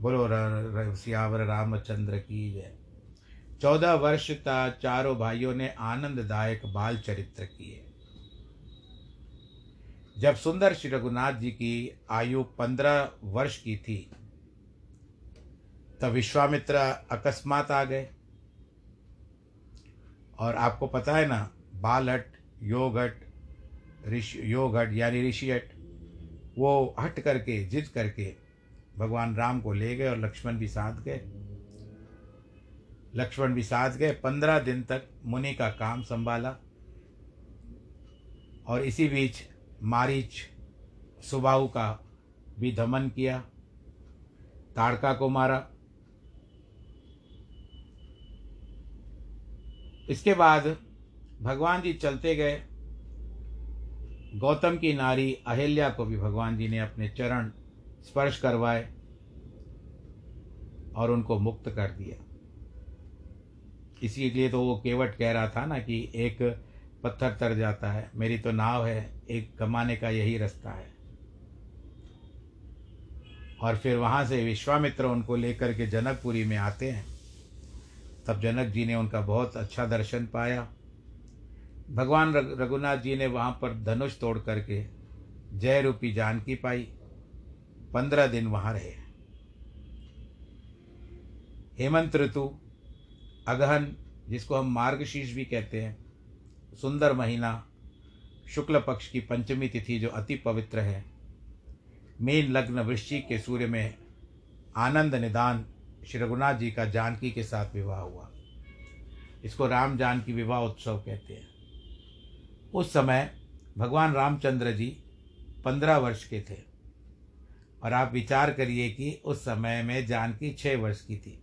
बोलो 0.00 0.28
सियावर 0.96 1.44
रामचंद्र 1.44 2.18
की 2.18 2.52
जय। 2.52 2.74
चौदह 3.62 3.92
वर्ष 3.92 4.30
का 4.30 4.70
चारों 4.70 5.16
भाइयों 5.16 5.54
ने 5.54 5.68
आनंददायक 5.68 6.66
बाल 6.66 6.98
चरित्र 6.98 7.44
किए। 7.44 7.84
जब 10.18 10.36
सुंदर 10.36 10.74
श्री 10.74 10.90
रघुनाथ 10.90 11.32
जी 11.32 11.50
की 11.50 12.00
आयु 12.10 12.42
पंद्रह 12.42 13.10
वर्ष 13.24 13.58
की 13.58 13.76
थी, 13.76 14.10
तब 16.00 16.08
विश्वामित्र 16.08 16.74
अकस्मात 17.12 17.70
आ 17.70 17.84
गए। 17.84 18.08
और 20.38 20.56
आपको 20.56 20.86
पता 20.86 21.16
है 21.16 21.26
ना 21.26 21.50
बालहट 22.62 22.70
योगहट 22.70 23.20
ऋषि 24.08 24.52
योगहट 24.52 24.92
यानी 24.92 25.28
ऋषि 25.28 25.50
हट 25.50 25.68
वो 26.58 26.94
हट 27.00 27.20
करके, 27.20 27.64
जिद 27.64 27.88
करके, 27.88 28.36
भगवान 28.98 29.36
राम 29.36 29.60
को 29.60 29.72
ले 29.72 29.96
गए 29.96 30.08
और 30.08 30.18
लक्ष्मण 30.18 30.58
भी 30.58 30.68
साथ 30.68 31.02
गए। 31.02 31.20
लक्ष्मण 33.14 33.54
भी 33.54 33.62
साथ 33.62 33.90
गए, 33.90 34.10
पंद्रह 34.10 34.58
दिन 34.58 34.82
तक 34.82 35.08
मुनि 35.24 35.54
का 35.54 35.68
काम 35.68 36.02
संभाला। 36.02 36.56
और 38.66 38.82
इसी 38.82 39.08
बीच 39.08 39.42
मारीच, 39.82 40.32
सुबाहु 41.22 41.68
का 41.68 42.04
भी 42.58 42.72
दमन 42.72 43.08
किया, 43.08 43.38
ताड़का 44.76 45.14
को 45.14 45.28
मारा। 45.28 45.70
इसके 50.08 50.34
बाद 50.34 50.76
भगवान 51.42 51.82
जी 51.82 51.92
चलते 51.92 52.36
गए। 52.36 52.62
गौतम 54.34 54.76
की 54.76 54.92
नारी 54.92 55.38
अहिल्या 55.46 55.90
को 55.90 56.04
भी 56.04 56.16
भगवान 56.16 56.58
जी 56.58 56.68
ने 56.68 56.78
अपने 56.78 57.08
चरण 57.08 57.50
स्पर्श 58.02 58.38
करवाए 58.38 58.88
और 60.96 61.10
उनको 61.10 61.38
मुक्त 61.38 61.70
कर 61.70 61.90
दिया। 61.90 62.24
इसीलिए 64.02 64.48
तो 64.48 64.60
वो 64.60 64.80
केवट 64.84 65.16
कह 65.16 65.32
रहा 65.32 65.48
था 65.48 65.66
ना 65.66 65.78
कि 65.78 66.12
एक 66.14 66.62
पत्थर 67.02 67.30
तर 67.30 67.54
जाता 67.54 67.92
है, 67.92 68.10
मेरी 68.14 68.38
तो 68.38 68.52
नाव 68.52 68.86
है, 68.86 69.22
एक 69.30 69.58
कमाने 69.58 69.96
का 69.96 70.10
यही 70.10 70.38
रास्ता 70.38 70.70
है। 70.70 70.94
और 73.60 73.76
फिर 73.76 73.96
वहाँ 73.96 74.24
से 74.24 74.44
विश्वामित्र 74.44 75.04
उनको 75.04 75.36
लेकर 75.36 75.74
के 75.74 75.86
जनकपुरी 75.86 76.44
में 76.44 76.56
आते 76.56 76.90
हैं। 76.90 77.06
तब 78.26 78.40
जनक 78.40 78.68
जी 78.68 78.84
ने 78.84 78.94
उनका 78.94 79.20
बहुत 79.20 79.56
अच्छा 79.56 79.86
दर्शन 79.86 80.26
पाया। 80.26 80.73
भगवान 81.90 82.34
रघुनाथ 82.34 82.96
जी 82.96 83.16
ने 83.16 83.26
वहाँ 83.26 83.58
पर 83.62 83.84
धनुष 83.84 84.18
तोड़ 84.18 84.38
करके 84.38 84.86
जय 85.58 85.82
रूपी 85.82 86.12
जानकी 86.12 86.54
पाई। 86.54 86.82
पंद्रह 87.94 88.26
दिन 88.26 88.46
वहाँ 88.46 88.72
रहे। 88.72 89.04
हेमंत 91.78 92.16
ऋतु, 92.16 92.58
अगहन, 93.48 93.96
जिसको 94.28 94.54
हम 94.54 94.72
मार्गशीर्ष 94.72 95.32
भी 95.32 95.44
कहते 95.44 95.82
हैं, 95.82 96.04
सुंदर 96.74 97.12
महीना, 97.12 97.66
शुक्ल 98.48 98.80
पक्ष 98.80 99.10
की 99.10 99.20
पंचमी 99.20 99.68
तिथि 99.68 99.98
जो 99.98 100.08
अति 100.08 100.34
पवित्र 100.34 100.78
है, 100.78 101.04
मीन 102.20 102.52
लग्न 102.52 102.80
वृश्चिक 102.80 103.28
के 103.28 103.38
सूर्य 103.38 103.66
में 103.66 103.98
आनंद 104.76 105.14
निदान 105.14 105.66
श्री 106.06 106.20
रघुनाथ 106.20 106.54
जी 106.54 106.70
का 106.70 106.84
जानकी 106.84 107.30
के 107.30 107.42
साथ 107.42 107.74
विवाह 107.74 108.00
हुआ। 108.00 108.30
इसको 109.44 109.66
राम 109.66 109.96
जानकी 109.96 110.32
विवाह 110.32 110.60
उत्सव 110.60 110.98
कहते 110.98 111.34
हैं। 111.34 111.53
उस 112.74 112.92
समय 112.92 113.30
भगवान 113.78 114.12
रामचंद्र 114.12 114.72
जी 114.72 114.86
पंद्रह 115.64 115.96
वर्ष 115.96 116.24
के 116.24 116.40
थे। 116.40 116.74
और 117.82 117.92
आप 117.92 118.12
विचार 118.12 118.52
करिए 118.52 118.88
कि 118.88 119.22
उस 119.24 119.40
समय 119.40 119.82
में 119.82 120.06
जानकी 120.06 120.54
छः 120.54 120.76
वर्ष 120.76 121.00
की 121.00 121.16
थी। 121.16 121.40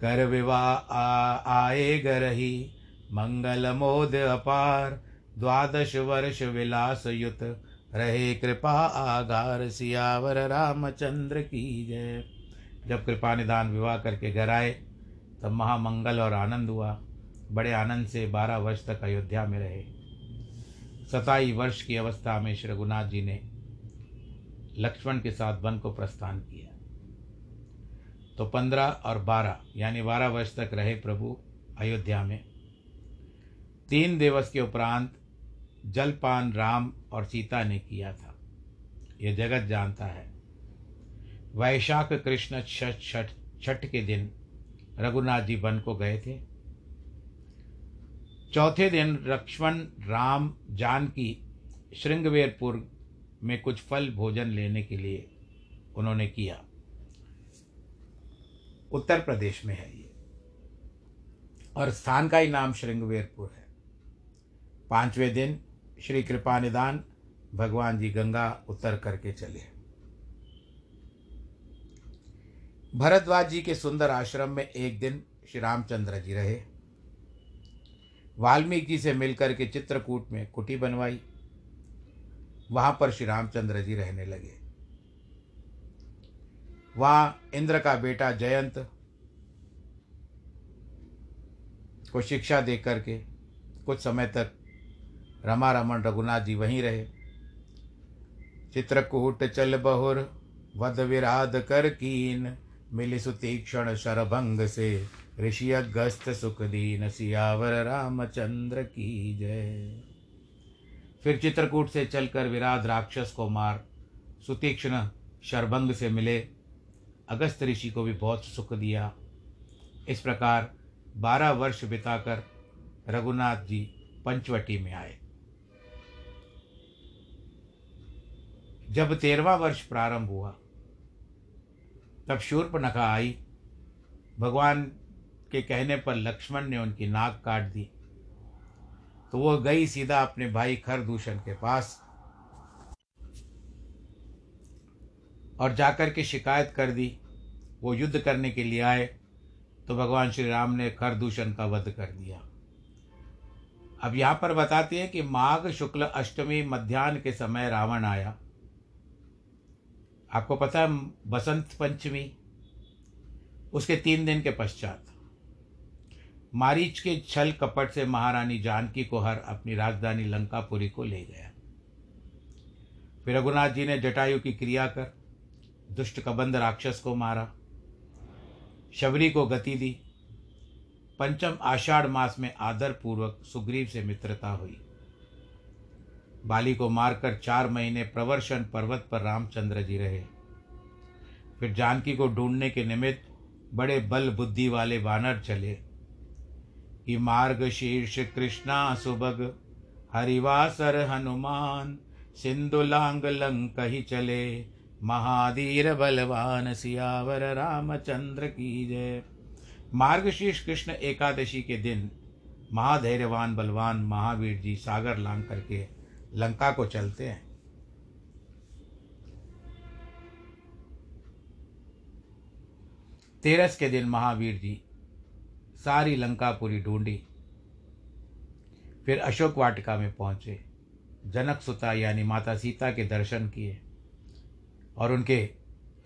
कर 0.00 0.26
विवाह 0.26 0.94
आए 1.50 1.98
गरही, 1.98 2.72
मंगल 3.12 3.72
मोद 3.72 4.14
अपार, 4.14 5.04
द्वादश 5.38 5.96
वर्ष 5.96 6.42
विलास 6.42 7.06
युत, 7.06 7.62
रहे 7.94 8.34
कृपा 8.34 8.72
आगार, 8.86 9.68
सियावर 9.68 10.48
रामचंद्र 10.48 11.42
की 11.42 11.86
जय। 11.86 12.24
जब 12.86 13.04
कृपा 13.04 13.34
निदान 13.34 13.70
विवाह 13.70 13.98
करके 13.98 14.32
घर 14.32 14.50
आए, 14.50 14.70
तब 15.42 15.50
महामंगल 15.50 16.20
और 16.20 16.32
आनंद 16.32 16.70
हुआ। 16.70 17.02
बड़े 17.50 17.72
आनंद 17.72 18.06
से 18.06 18.26
बारह 18.26 18.56
वर्ष 18.56 18.86
तक 18.86 19.00
अयोध्या 19.00 19.46
में 19.46 19.58
रहे। 19.58 19.84
सताई 21.06 21.52
वर्ष 21.52 21.82
की 21.82 21.96
अवस्था 21.96 22.40
में 22.40 22.54
श्री 22.54 22.72
रघुनाथ 22.72 23.08
जी 23.08 23.22
ने 23.22 23.40
लक्ष्मण 24.78 25.20
के 25.20 25.30
साथ 25.32 25.60
वन 25.60 25.78
को 25.78 25.92
प्रस्थान 25.92 26.40
किया। 26.40 26.76
तो 28.38 28.46
पंद्रह 28.46 28.84
और 28.84 29.18
बारह, 29.18 29.60
यानी 29.76 30.02
बारह 30.02 30.28
वर्ष 30.28 30.56
तक 30.56 30.70
रहे 30.72 30.94
प्रभु 30.94 31.38
अयोध्या 31.78 32.24
में। 32.24 32.44
तीन 33.88 34.18
दिवस 34.18 34.50
के 34.50 34.60
उपरांत 34.60 35.12
जलपान, 35.86 36.52
राम 36.52 36.92
और 37.12 37.24
सीता 37.24 37.64
ने 37.64 37.78
किया 37.78 38.12
था। 38.12 38.38
यह 39.20 39.34
जगत 39.36 39.66
जानता 39.66 40.06
है। 40.06 40.32
वैशाख 41.54 42.12
कृष्ण 42.12 42.62
छठ 42.66 42.94
छठ 43.00 43.30
छठ 43.62 43.86
के 43.86 44.02
दिन 44.02 44.30
रघुनाथ 44.98 45.42
जी 45.42 45.56
वन 45.56 45.80
को 45.80 45.96
गए 45.96 46.18
थे। 46.18 46.49
चौथे 48.54 48.90
दिन 48.90 49.24
लक्ष्मण 49.26 49.78
राम 50.08 50.54
जानकी 50.70 51.44
श्रृंगवेरपुर 51.96 52.90
में 53.42 53.62
कुछ 53.62 53.80
फल 53.80 54.10
भोजन 54.10 54.46
लेने 54.46 54.82
के 54.82 54.96
लिए 54.96 55.30
उन्होंने 55.96 56.26
किया। 56.26 56.64
उत्तर 58.92 59.20
प्रदेश 59.20 59.64
में 59.64 59.78
है 59.78 59.98
ये। 59.98 60.10
और 61.76 61.90
स्थान 61.90 62.28
का 62.28 62.38
ही 62.38 62.48
नाम 62.48 62.72
श्रृंगवेरपुर 62.72 63.54
है। 63.56 63.66
पाँचवें 64.90 65.34
दिन 65.34 65.60
श्री 66.02 66.22
कृपा 66.22 66.60
निदान 66.60 67.04
भगवान 67.54 67.98
जी 67.98 68.10
गंगा 68.10 68.64
उतर 68.68 68.96
करके 68.96 69.32
चले। 69.32 69.60
भरद्वाज 72.98 73.50
जी 73.50 73.62
के 73.62 73.74
सुंदर 73.74 74.10
आश्रम 74.10 74.50
में 74.50 74.68
एक 74.68 74.98
दिन 74.98 75.24
श्री 75.48 75.60
रामचंद्र 75.60 76.18
जी 76.18 76.34
रहे। 76.34 76.69
वाल्मीकि 78.38 78.98
से 78.98 79.12
मिलकर 79.12 79.52
के 79.52 79.66
चित्रकूट 79.66 80.30
में 80.30 80.50
कुटी 80.50 80.76
बनवाई। 80.76 81.20
वहाँ 82.70 82.96
पर 83.00 83.10
श्री 83.10 83.26
रामचंद्र 83.26 83.82
जी 83.82 83.94
रहने 83.94 84.24
लगे। 84.24 84.54
वहाँ 86.96 87.40
इंद्र 87.54 87.78
का 87.78 87.94
बेटा 87.94 88.32
जयंत 88.32 88.90
को 92.12 92.22
शिक्षा 92.22 92.60
दे 92.60 92.76
करके 92.76 93.18
कुछ 93.86 94.00
समय 94.00 94.26
तक 94.26 94.52
रमा 95.44 95.72
रमन 95.72 96.02
रघुनाथ 96.02 96.40
जी 96.40 96.54
वहीं 96.54 96.82
रहे। 96.82 97.04
चित्रकूट 98.74 99.44
चल 99.44 99.76
बहुर, 99.76 100.18
वध 100.76 101.00
विराध 101.00 101.56
कर 101.68 101.88
कीन। 101.88 102.56
मिली 102.92 103.20
सुतीक्षण 103.20 103.94
शरभंग 103.94 104.66
से 104.66 105.06
ऋषि 105.40 105.70
अगस्त 105.70 106.30
सुख 106.30 106.62
दीन 106.62 107.08
सियावर 107.10 107.84
रामचंद्र 107.84 108.82
की 108.82 109.36
जय। 109.36 110.02
फिर 111.24 111.38
चित्रकूट 111.38 111.88
से 111.88 112.06
चलकर 112.06 112.46
विराध 112.46 112.86
राक्षस 112.86 113.32
को 113.36 113.48
मार 113.48 113.86
सुतीक्षण 114.46 115.08
शरभंग 115.42 115.92
से 115.92 116.08
मिले। 116.08 116.48
अगस्त 117.28 117.62
ऋषि 117.62 117.90
को 117.90 118.02
भी 118.02 118.12
बहुत 118.12 118.44
सुख 118.44 118.72
दिया। 118.72 119.14
इस 120.08 120.20
प्रकार 120.20 120.74
बारह 121.16 121.50
वर्ष 121.50 121.84
बिताकर 121.84 122.46
रघुनाथ 123.08 123.64
जी 123.64 123.80
पंचवटी 124.24 124.78
में 124.78 124.94
आए। 124.94 125.18
जब 128.90 129.18
तेरहवा 129.18 129.56
वर्ष 129.56 129.82
प्रारंभ 129.82 130.28
हुआ 130.28 130.56
तब 132.30 132.38
शूर्पनखा 132.38 133.04
आई। 133.04 133.30
भगवान 134.38 134.82
के 135.52 135.62
कहने 135.62 135.96
पर 135.96 136.14
लक्ष्मण 136.16 136.68
ने 136.68 136.78
उनकी 136.78 137.06
नाक 137.08 137.40
काट 137.44 137.62
दी। 137.72 137.82
तो 139.32 139.38
वो 139.38 139.56
गई 139.58 139.86
सीधा 139.86 140.20
अपने 140.22 140.50
भाई 140.50 140.76
खरदूषण 140.76 141.38
के 141.38 141.54
पास 141.54 142.00
और 145.60 145.74
जाकर 145.74 146.10
के 146.10 146.24
शिकायत 146.24 146.72
कर 146.76 146.90
दी। 146.90 147.16
वो 147.82 147.94
युद्ध 147.94 148.18
करने 148.18 148.50
के 148.50 148.64
लिए 148.64 148.80
आए 148.82 149.06
तो 149.88 149.96
भगवान 149.96 150.30
श्री 150.30 150.48
राम 150.48 150.74
ने 150.74 150.90
खरदूषण 150.90 151.52
का 151.52 151.66
वध 151.66 151.90
कर 151.90 152.12
दिया। 152.12 152.40
अब 154.02 154.14
यहाँ 154.16 154.34
पर 154.34 154.54
बताते 154.54 155.00
हैं 155.00 155.10
कि 155.10 155.22
माघ 155.22 155.70
शुक्ल 155.70 156.02
अष्टमी 156.04 156.62
मध्यान्ह 156.66 157.20
के 157.20 157.32
समय 157.32 157.68
रावण 157.70 158.04
आया। 158.04 158.34
आपको 160.32 160.56
पता 160.56 160.80
है, 160.80 160.88
बसंत 161.26 161.72
पंचमी, 161.80 162.30
उसके 163.72 163.96
तीन 163.96 164.24
दिन 164.26 164.40
के 164.42 164.50
पश्चात, 164.50 165.06
मारीच 166.54 167.00
के 167.00 167.16
छल 167.28 167.52
कपट 167.52 167.90
से 167.90 168.04
महारानी 168.04 168.58
जानकी 168.58 169.04
को 169.04 169.18
हर 169.18 169.38
अपनी 169.38 169.74
राजधानी 169.74 170.24
लंकापुरी 170.24 170.88
को 170.88 171.04
ले 171.04 171.20
गया। 171.24 171.50
फिर 173.24 173.36
रघुनाथ 173.36 173.70
जी 173.70 173.86
ने 173.86 173.98
जटायु 173.98 174.38
की 174.40 174.52
क्रिया 174.52 174.86
कर, 174.86 175.14
दुष्ट 175.90 176.20
कबंध 176.20 176.56
राक्षस 176.56 177.00
को 177.00 177.14
मारा, 177.14 177.52
शबरी 178.94 179.30
को 179.30 179.46
गति 179.46 179.74
दी, 179.74 179.90
पंचम 181.18 181.58
आषाढ़ 181.62 182.06
मास 182.06 182.36
में 182.38 182.52
आदर 182.60 182.92
पूर्वक 182.92 183.42
सुग्रीव 183.44 183.86
से 183.86 184.02
मित्रता 184.02 184.50
हुई। 184.50 184.80
बाली 186.46 186.74
को 186.74 186.88
मारकर 186.88 187.36
चार 187.36 187.68
महीने 187.70 188.02
प्रवर्षण 188.02 188.64
पर्वत 188.64 189.06
पर 189.10 189.20
रामचंद्र 189.20 189.82
जी 189.82 189.98
रहे। 189.98 190.20
फिर 191.60 191.72
जानकी 191.72 192.12
को 192.16 192.28
ढूँढने 192.28 192.70
के 192.70 192.84
निमित्त 192.84 193.28
बड़े 193.74 193.98
बल 194.00 194.30
बुद्धि 194.30 194.68
वाले 194.68 194.98
वानर 194.98 195.40
चले 195.40 195.72
कि 197.06 197.16
मार्ग 197.16 197.68
शीर्ष 197.68 198.18
कृष्णा 198.34 198.94
सुबग, 198.94 199.42
हरिवासर 200.14 200.96
हनुमान 201.10 201.98
सिंधु 202.36 202.82
लांग 202.82 203.24
लंक 203.24 203.80
ही 203.80 204.02
चले। 204.02 204.66
महाधीर 205.02 205.92
बलवान 205.94 206.72
सियावर 206.74 207.42
रामचंद्र 207.54 208.46
की 208.46 208.86
जय। 208.86 209.22
मार्गशीर्ष 209.94 210.64
कृष्ण 210.66 210.92
एकादशी 210.92 211.62
के 211.62 211.76
दिन 211.76 212.10
महाधैर्यवान 212.72 213.56
बलवान 213.56 214.02
महावीर 214.02 214.58
जी 214.58 214.74
सागर 214.76 215.18
लांग 215.18 215.42
करके 215.44 215.99
लंका 216.34 216.70
को 216.72 216.86
चलते 216.86 217.28
हैं। 217.28 217.48
तेरस 223.42 223.76
के 223.76 223.88
दिन 223.88 224.08
महावीर 224.08 224.54
जी 224.54 224.80
सारी 225.84 226.16
लंका 226.16 226.50
पूरी 226.50 226.80
ढूंढी, 226.82 227.16
फिर 229.06 229.18
अशोक 229.18 229.58
वाटिका 229.58 229.96
में 229.96 230.12
पहुँचे, 230.12 230.58
जनक 231.26 231.60
सुता 231.60 231.92
यानी 231.92 232.22
माता 232.22 232.56
सीता 232.56 232.90
के 232.90 233.04
दर्शन 233.04 233.48
किए 233.48 233.80
और 234.96 235.12
उनके 235.12 235.38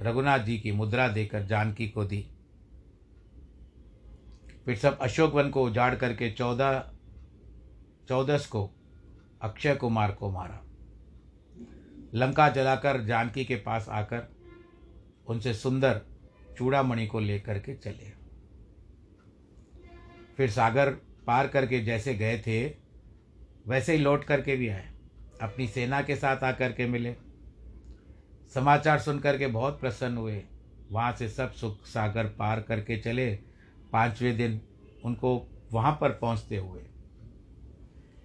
रघुनाथ 0.00 0.38
जी 0.38 0.58
की 0.58 0.72
मुद्रा 0.72 1.08
देकर 1.08 1.42
जानकी 1.46 1.88
को 1.88 2.04
दी। 2.04 2.26
फिर 4.64 4.76
सब 4.76 4.98
अशोक 4.98 5.34
वन 5.34 5.50
को 5.50 5.64
उजाड़ 5.64 5.94
करके 5.94 6.30
चौदह, 6.30 6.78
चौदस 8.08 8.46
को 8.46 8.70
अक्षय 9.44 9.74
कुमार 9.74 10.12
को 10.12 10.30
मारा। 10.30 10.64
लंका 12.14 12.48
जलाकर 12.48 13.04
जानकी 13.04 13.44
के 13.44 13.56
पास 13.56 13.88
आकर 13.88 14.36
उनसे 15.26 15.54
सुंदर 15.54 16.00
चूड़ामणि 16.58 17.06
को 17.06 17.20
लेकर 17.20 17.58
के 17.58 17.74
चले। 17.74 18.12
फिर 20.36 20.50
सागर 20.50 20.90
पार 21.26 21.48
करके 21.48 21.80
जैसे 21.80 22.14
गए 22.14 22.38
थे, 22.38 22.74
वैसे 23.68 23.92
ही 23.92 23.98
लौट 23.98 24.24
करके 24.24 24.56
भी 24.56 24.68
आए। 24.68 24.94
अपनी 25.42 25.68
सेना 25.68 26.02
के 26.02 26.16
साथ 26.16 26.36
आकर 26.36 26.72
के 26.72 26.86
मिले। 26.86 27.16
समाचार 28.54 28.98
सुन 28.98 29.18
करके 29.18 29.46
बहुत 29.46 29.80
प्रसन्न 29.80 30.16
हुए। 30.16 30.44
वहाँ 30.92 31.12
से 31.12 31.28
सब 31.28 31.52
सुख 31.52 31.86
सागर 31.86 32.26
पार 32.26 32.60
करके 32.60 32.98
चले। 32.98 33.38
पाँचवें 33.92 34.36
दिन 34.36 34.60
उनको 35.04 35.48
वहाँ 35.72 35.98
पर 36.00 36.10
पहुँचते 36.10 36.56
हुए 36.56 36.82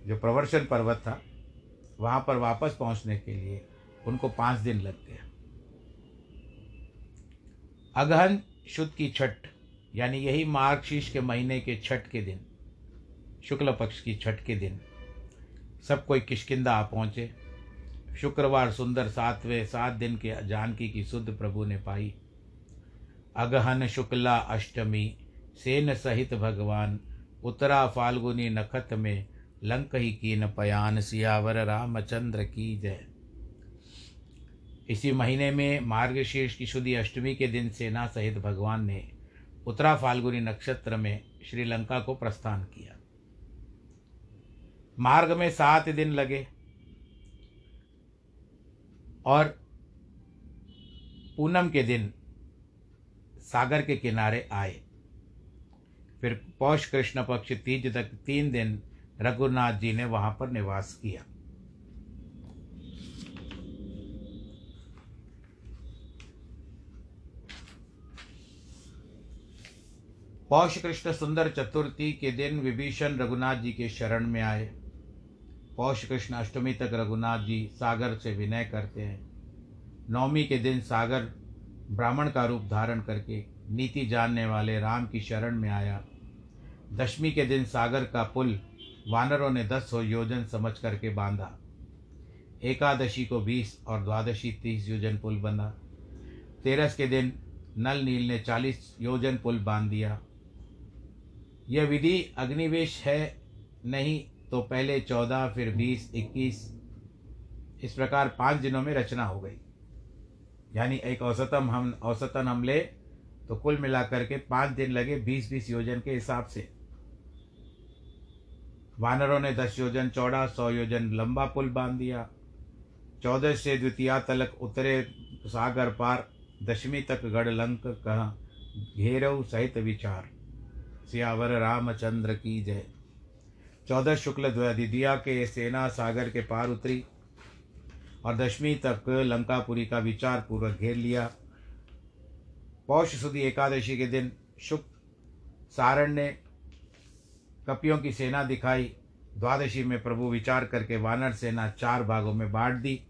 जो 0.07 0.17
प्रवर्षण 0.17 0.65
पर्वत 0.65 0.97
था, 0.97 1.21
वहाँ 1.99 2.23
पर 2.27 2.38
वापस 2.38 2.75
पहुँचने 2.79 3.17
के 3.17 3.33
लिए 3.33 3.65
उनको 4.07 4.29
पाँच 4.29 4.59
दिन 4.59 4.81
लग 4.81 5.05
गए 5.07 5.17
अगहन 7.95 8.39
शुद्ध 8.69 8.91
की 8.93 9.09
छठ, 9.09 9.47
यानी 9.95 10.17
यही 10.17 10.45
मार्गशीर्ष 10.45 11.12
के 11.12 11.21
महीने 11.21 11.59
के 11.59 11.75
छठ 11.75 12.07
के 12.07 12.21
दिन, 12.21 12.39
शुक्ल 13.43 13.71
पक्ष 13.71 14.01
की 14.01 14.15
छठ 14.15 14.43
के 14.43 14.55
दिन, 14.55 14.79
सब 15.88 16.05
कोई 16.05 16.19
किशकिंदा 16.19 16.73
आ 16.73 16.83
पहुँचे। 16.83 17.29
शुक्रवार 18.21 18.71
सुंदर 18.71 19.07
सातवें 19.07 19.65
सात 19.65 19.93
दिन 19.93 20.15
के 20.15 20.33
जानकी 20.47 20.89
की 20.89 21.03
शुद्ध 21.03 21.29
प्रभु 21.29 21.65
ने 21.65 21.77
पाई। 21.77 22.13
अगहन 23.35 23.88
शुक्ला 23.88 24.35
अष्टमी, 24.38 25.17
सेन 25.63 25.93
सहित 25.93 26.33
भगवान, 26.33 26.99
उत्तरा 27.43 27.88
फाल्गुनी 27.88 28.49
नखत 28.49 28.89
में 28.93 29.27
लंक 29.63 29.95
ही 29.95 30.11
कीन 30.11 30.47
पयान 30.47 31.01
सियावर 31.01 31.65
रामचंद्र 31.65 32.43
की 32.43 32.79
जय। 32.79 33.05
इसी 34.89 35.11
महीने 35.11 35.51
में 35.51 35.79
मार्गशीर्ष 35.79 36.55
की 36.55 36.65
शुद्धि 36.65 36.93
अष्टमी 36.93 37.35
के 37.35 37.47
दिन 37.47 37.69
सेना 37.69 38.07
सहित 38.07 38.37
भगवान 38.37 38.85
ने 38.85 39.11
उत्तरा 39.67 39.95
फाल्गुनी 39.95 40.39
नक्षत्र 40.39 40.97
में 40.97 41.23
श्रीलंका 41.49 41.99
को 41.99 42.15
प्रस्थान 42.15 42.63
किया। 42.63 42.95
मार्ग 44.99 45.31
में 45.31 45.49
सात 45.49 45.89
दिन 45.89 46.11
लगे 46.11 46.47
और 49.25 49.45
पूनम 51.37 51.69
के 51.69 51.83
दिन 51.83 52.13
सागर 53.39 53.81
के 53.81 53.97
किनारे 53.97 54.49
आए। 54.51 54.81
फिर 56.21 56.33
पौष 56.59 56.89
कृष्ण 56.89 57.23
पक्ष 57.23 57.51
तीज 57.53 57.93
तक 57.93 58.03
तीन 58.03 58.51
दिन 58.51 58.81
रघुनाथ 59.21 59.73
जी 59.73 59.93
ने 59.93 60.05
वहाँ 60.05 60.38
पर 60.39 60.49
निवास 60.49 60.93
किया। 60.93 61.23
पौष 70.49 70.77
कृष्ण 70.77 71.13
सुंदर 71.13 71.49
चतुर्थी 71.49 72.12
के 72.12 72.32
दिन 72.32 72.60
विभीषण 72.60 73.17
रघुनाथ 73.17 73.55
जी 73.55 73.71
के 73.71 73.89
शरण 73.89 74.27
में 74.27 74.41
आए। 74.41 74.65
पौष 75.77 76.05
कृष्ण 76.05 76.36
अष्टमी 76.36 76.73
तक 76.73 76.89
रघुनाथ 76.93 77.39
जी 77.39 77.71
सागर 77.73 78.17
से 78.17 78.36
विनय 78.36 78.65
करते 78.65 79.01
हैं। 79.01 79.29
नौमी 80.10 80.43
के 80.43 80.58
दिन 80.58 80.82
सागर 80.82 81.23
ब्राह्मण 81.91 82.29
का 82.29 82.45
रूप 82.45 82.62
धारण 82.62 83.01
करके 83.01 83.45
नीति 83.69 84.05
जानने 84.05 84.45
वाले 84.45 84.79
राम 84.79 85.08
की 85.08 85.21
शरण 85.21 85.55
में 85.55 85.69
आया। 85.69 86.03
दशमी 86.93 87.32
के 87.32 87.45
दिन 87.45 87.65
सागर 87.65 88.03
का 88.03 88.23
पुल 88.23 88.60
वानरों 89.07 89.49
ने 89.49 89.63
दस 89.63 89.89
सौ 89.89 90.01
योजन 90.01 90.43
समझ 90.45 90.77
करके 90.79 91.09
बांधा। 91.09 91.57
एकादशी 92.63 93.25
को 93.25 93.39
बीस 93.39 93.79
और 93.88 94.03
द्वादशी 94.03 94.51
तीस 94.51 94.89
योजन 94.89 95.17
पुल 95.17 95.38
बंधा 95.38 95.69
तेरस 96.63 96.95
के 96.95 97.07
दिन 97.07 97.31
नल 97.77 97.97
नील 97.97 98.27
ने 98.27 98.39
चालीस 98.39 98.95
योजन 99.01 99.38
पुल 99.38 99.59
बाँध 99.59 99.89
दिया। 99.89 100.19
यह 101.69 101.85
विधि 101.85 102.33
अग्निवेश 102.38 103.01
है 103.05 103.41
नहीं 103.85 104.19
तो 104.51 104.62
पहले 104.62 104.99
चौदह, 104.99 105.47
फिर 105.47 105.75
बीस, 105.75 106.12
इक्कीस, 106.15 106.79
इस 107.83 107.93
प्रकार 107.93 108.27
पाँच 108.27 108.57
दिनों 108.57 108.81
में 108.81 108.93
रचना 108.93 109.25
हो 109.25 109.39
गई। 109.39 109.57
यानी 110.75 110.95
एक 110.95 111.21
औसतम 111.21 111.69
हम, 111.69 111.99
औसतन 112.03 112.47
हम 112.47 112.63
ले 112.63 112.79
तो 113.47 113.55
कुल 113.55 113.77
मिलाकर 113.77 114.25
के 114.25 114.38
पाँच 114.38 114.71
दिन 114.71 114.91
लगे 114.91 115.19
बीस 115.19 115.49
बीस 115.49 115.69
योजन 115.69 115.99
के 115.99 116.12
हिसाब 116.12 116.45
से। 116.45 116.78
वानरों 118.99 119.39
ने 119.39 119.53
दस 119.53 119.79
योजन 119.79 120.09
चौड़ा, 120.09 120.47
सौ 120.47 120.69
योजन 120.69 121.13
लंबा 121.13 121.45
पुल 121.45 121.69
बाँध 121.69 121.97
दिया। 121.97 122.29
चौदह 123.23 123.55
से 123.55 123.77
द्वितीया 123.77 124.19
तलक 124.19 124.57
उतरे 124.62 125.12
सागर 125.45 125.89
पार, 125.89 126.29
दशमी 126.63 127.01
तक 127.01 127.25
गढ़ 127.25 127.47
लंक 127.47 127.81
कहा, 127.88 128.35
घेरव 128.97 129.43
सहित 129.43 129.77
विचार। 129.77 130.29
सियावर 131.12 131.49
रामचंद्र 131.49 132.33
की 132.33 132.63
जय। 132.63 132.83
चौदह 133.88 134.15
शुक्ल 134.15 134.49
द्वितीया 134.49 135.15
के 135.15 135.47
सेना 135.47 135.88
सागर 135.88 136.29
के 136.29 136.41
पार 136.41 136.69
उतरी 136.69 137.03
और 138.25 138.38
दशमी 138.38 138.75
तक 138.75 139.03
लंकापुरी 139.09 139.85
का 139.85 139.99
विचार 139.99 140.45
पूर्वक 140.49 140.77
घेर 140.77 140.95
लिया। 140.95 141.31
पौष 142.88 143.15
सुदी 143.15 143.39
एकादशी 143.39 143.97
के 143.97 144.07
दिन 144.07 144.31
शुक 144.62 144.85
सारण 145.71 146.13
ने 146.13 146.38
कपियों 147.69 147.97
की 147.97 148.12
सेना 148.12 148.43
दिखाई, 148.43 148.84
द्वादशी 149.38 149.84
में 149.84 150.03
प्रभु 150.03 150.29
विचार 150.29 150.65
करके 150.65 150.97
वानर 150.97 151.32
सेना 151.32 151.69
चार 151.69 152.03
भागों 152.03 152.34
में 152.34 152.51
बांट 152.51 152.75
दी 152.75 153.03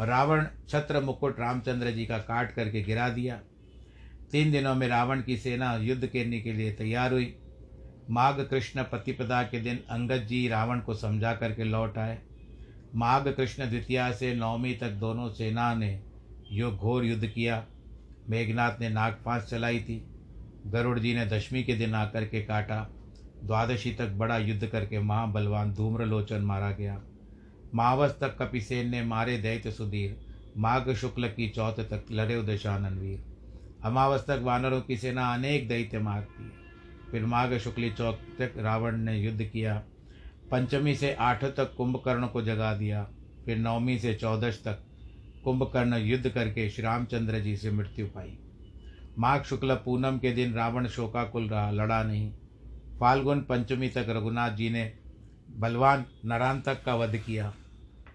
और 0.00 0.08
रावण 0.08 0.46
छत्र 0.68 1.00
मुकुट 1.00 1.40
रामचंद्र 1.40 1.90
जी 1.90 2.06
का 2.06 2.18
काट 2.18 2.54
करके 2.54 2.82
गिरा 2.82 3.08
दिया। 3.08 3.40
तीन 4.32 4.52
दिनों 4.52 4.74
में 4.74 4.88
रावण 4.88 5.22
की 5.22 5.36
सेना 5.36 5.76
युद्ध 5.76 6.06
करने 6.06 6.40
के 6.40 6.52
लिए 6.52 6.72
तैयार 6.72 7.12
हुई। 7.12 7.36
माघ 8.10 8.40
कृष्ण 8.40 8.82
प्रतिपदा 8.82 9.42
के 9.42 9.60
दिन 9.60 9.76
अंगद 9.90 10.26
जी 10.26 10.48
रावण 10.48 10.80
को 10.80 10.94
समझा 10.94 11.34
करके 11.34 11.64
लौट 11.64 11.98
आए। 11.98 12.18
माघ 12.94 13.28
कृष्ण 13.28 13.70
द्वितीया 13.70 14.12
से 14.12 14.34
नवमी 14.34 14.74
तक 14.74 14.90
दोनों 14.90 15.28
सेना 15.30 15.74
ने 15.74 16.02
यो 16.52 16.70
घोर 16.70 17.04
युद्ध 17.04 17.26
किया। 17.26 17.66
मेघनाथ 18.28 18.80
ने 18.80 18.88
नागपास 18.88 19.48
चलाई 19.50 19.80
थी। 19.80 20.04
गरुड़ 20.66 20.98
जी 20.98 21.14
ने 21.14 21.26
दशमी 21.26 21.62
के 21.62 21.74
दिन 21.74 21.94
आकर 21.94 22.24
के 22.24 22.42
काटा। 22.42 22.93
द्वादशी 23.44 23.90
तक 23.92 24.08
बड़ा 24.08 24.38
युद्ध 24.38 24.66
करके 24.66 24.98
महाबलवान 24.98 25.72
धूम्रलोचन 25.74 26.42
मारा 26.42 26.70
गया। 26.70 27.00
मावस 27.74 28.10
तक 28.20 28.36
कपिसेन 28.38 28.90
ने 28.90 29.02
मारे 29.02 29.38
दैत्य 29.38 29.70
सुधीर, 29.70 30.16
माघ 30.56 30.92
शुक्ल 30.94 31.28
की 31.28 31.48
चौथ 31.48 31.72
तक 31.72 32.04
लड़े 32.10 32.42
दशानन 32.42 32.98
वीर 32.98 33.24
अमावस 33.84 34.20
तक 34.20 34.40
वानरों 34.42 34.80
की 34.80 34.96
सेना 34.96 35.34
अनेक 35.34 35.68
दैत्य 35.68 35.98
मारती 35.98 36.50
फिर 37.10 37.26
माघ 37.26 37.58
शुक्ली 37.58 37.90
चौथ 37.90 38.12
तक 38.12 38.52
रावण 38.56 38.96
ने 38.96 39.18
युद्ध 39.18 39.44
किया। 39.44 39.82
पंचमी 40.50 40.94
से 40.94 41.12
आठ 41.14 41.44
तक 41.44 41.74
कुंभकर्ण 41.76 42.26
को 42.26 42.42
जगा 42.42 42.74
दिया। 42.74 43.08
फिर 43.44 43.58
नवमी 43.58 43.98
से 43.98 44.14
चौदश 44.14 44.62
तक 44.64 44.84
कुंभकर्ण 45.44 45.96
युद्ध 45.96 46.28
करके 46.28 46.68
श्री 46.70 46.84
रामचंद्र 46.84 47.38
जी 47.38 47.56
से 47.56 47.70
मृत्यु 47.70 48.06
पाई। 48.06 48.38
माघ 49.18 49.42
शुक्ल 49.42 49.74
पूनम 49.74 50.18
के 50.18 50.32
दिन 50.32 50.54
रावण 50.54 50.86
शोकाकुल 50.86 51.48
रहा, 51.48 51.70
लड़ा 51.70 52.02
नहीं। 52.02 52.32
फाल्गुन 53.00 53.40
पंचमी 53.40 53.88
तक 53.88 54.06
रघुनाथ 54.08 54.50
जी 54.50 54.70
ने 54.70 54.98
बलवान 55.50 56.04
नरांतक 56.24 56.84
का 56.84 56.94
वध 56.94 57.16
किया। 57.16 57.54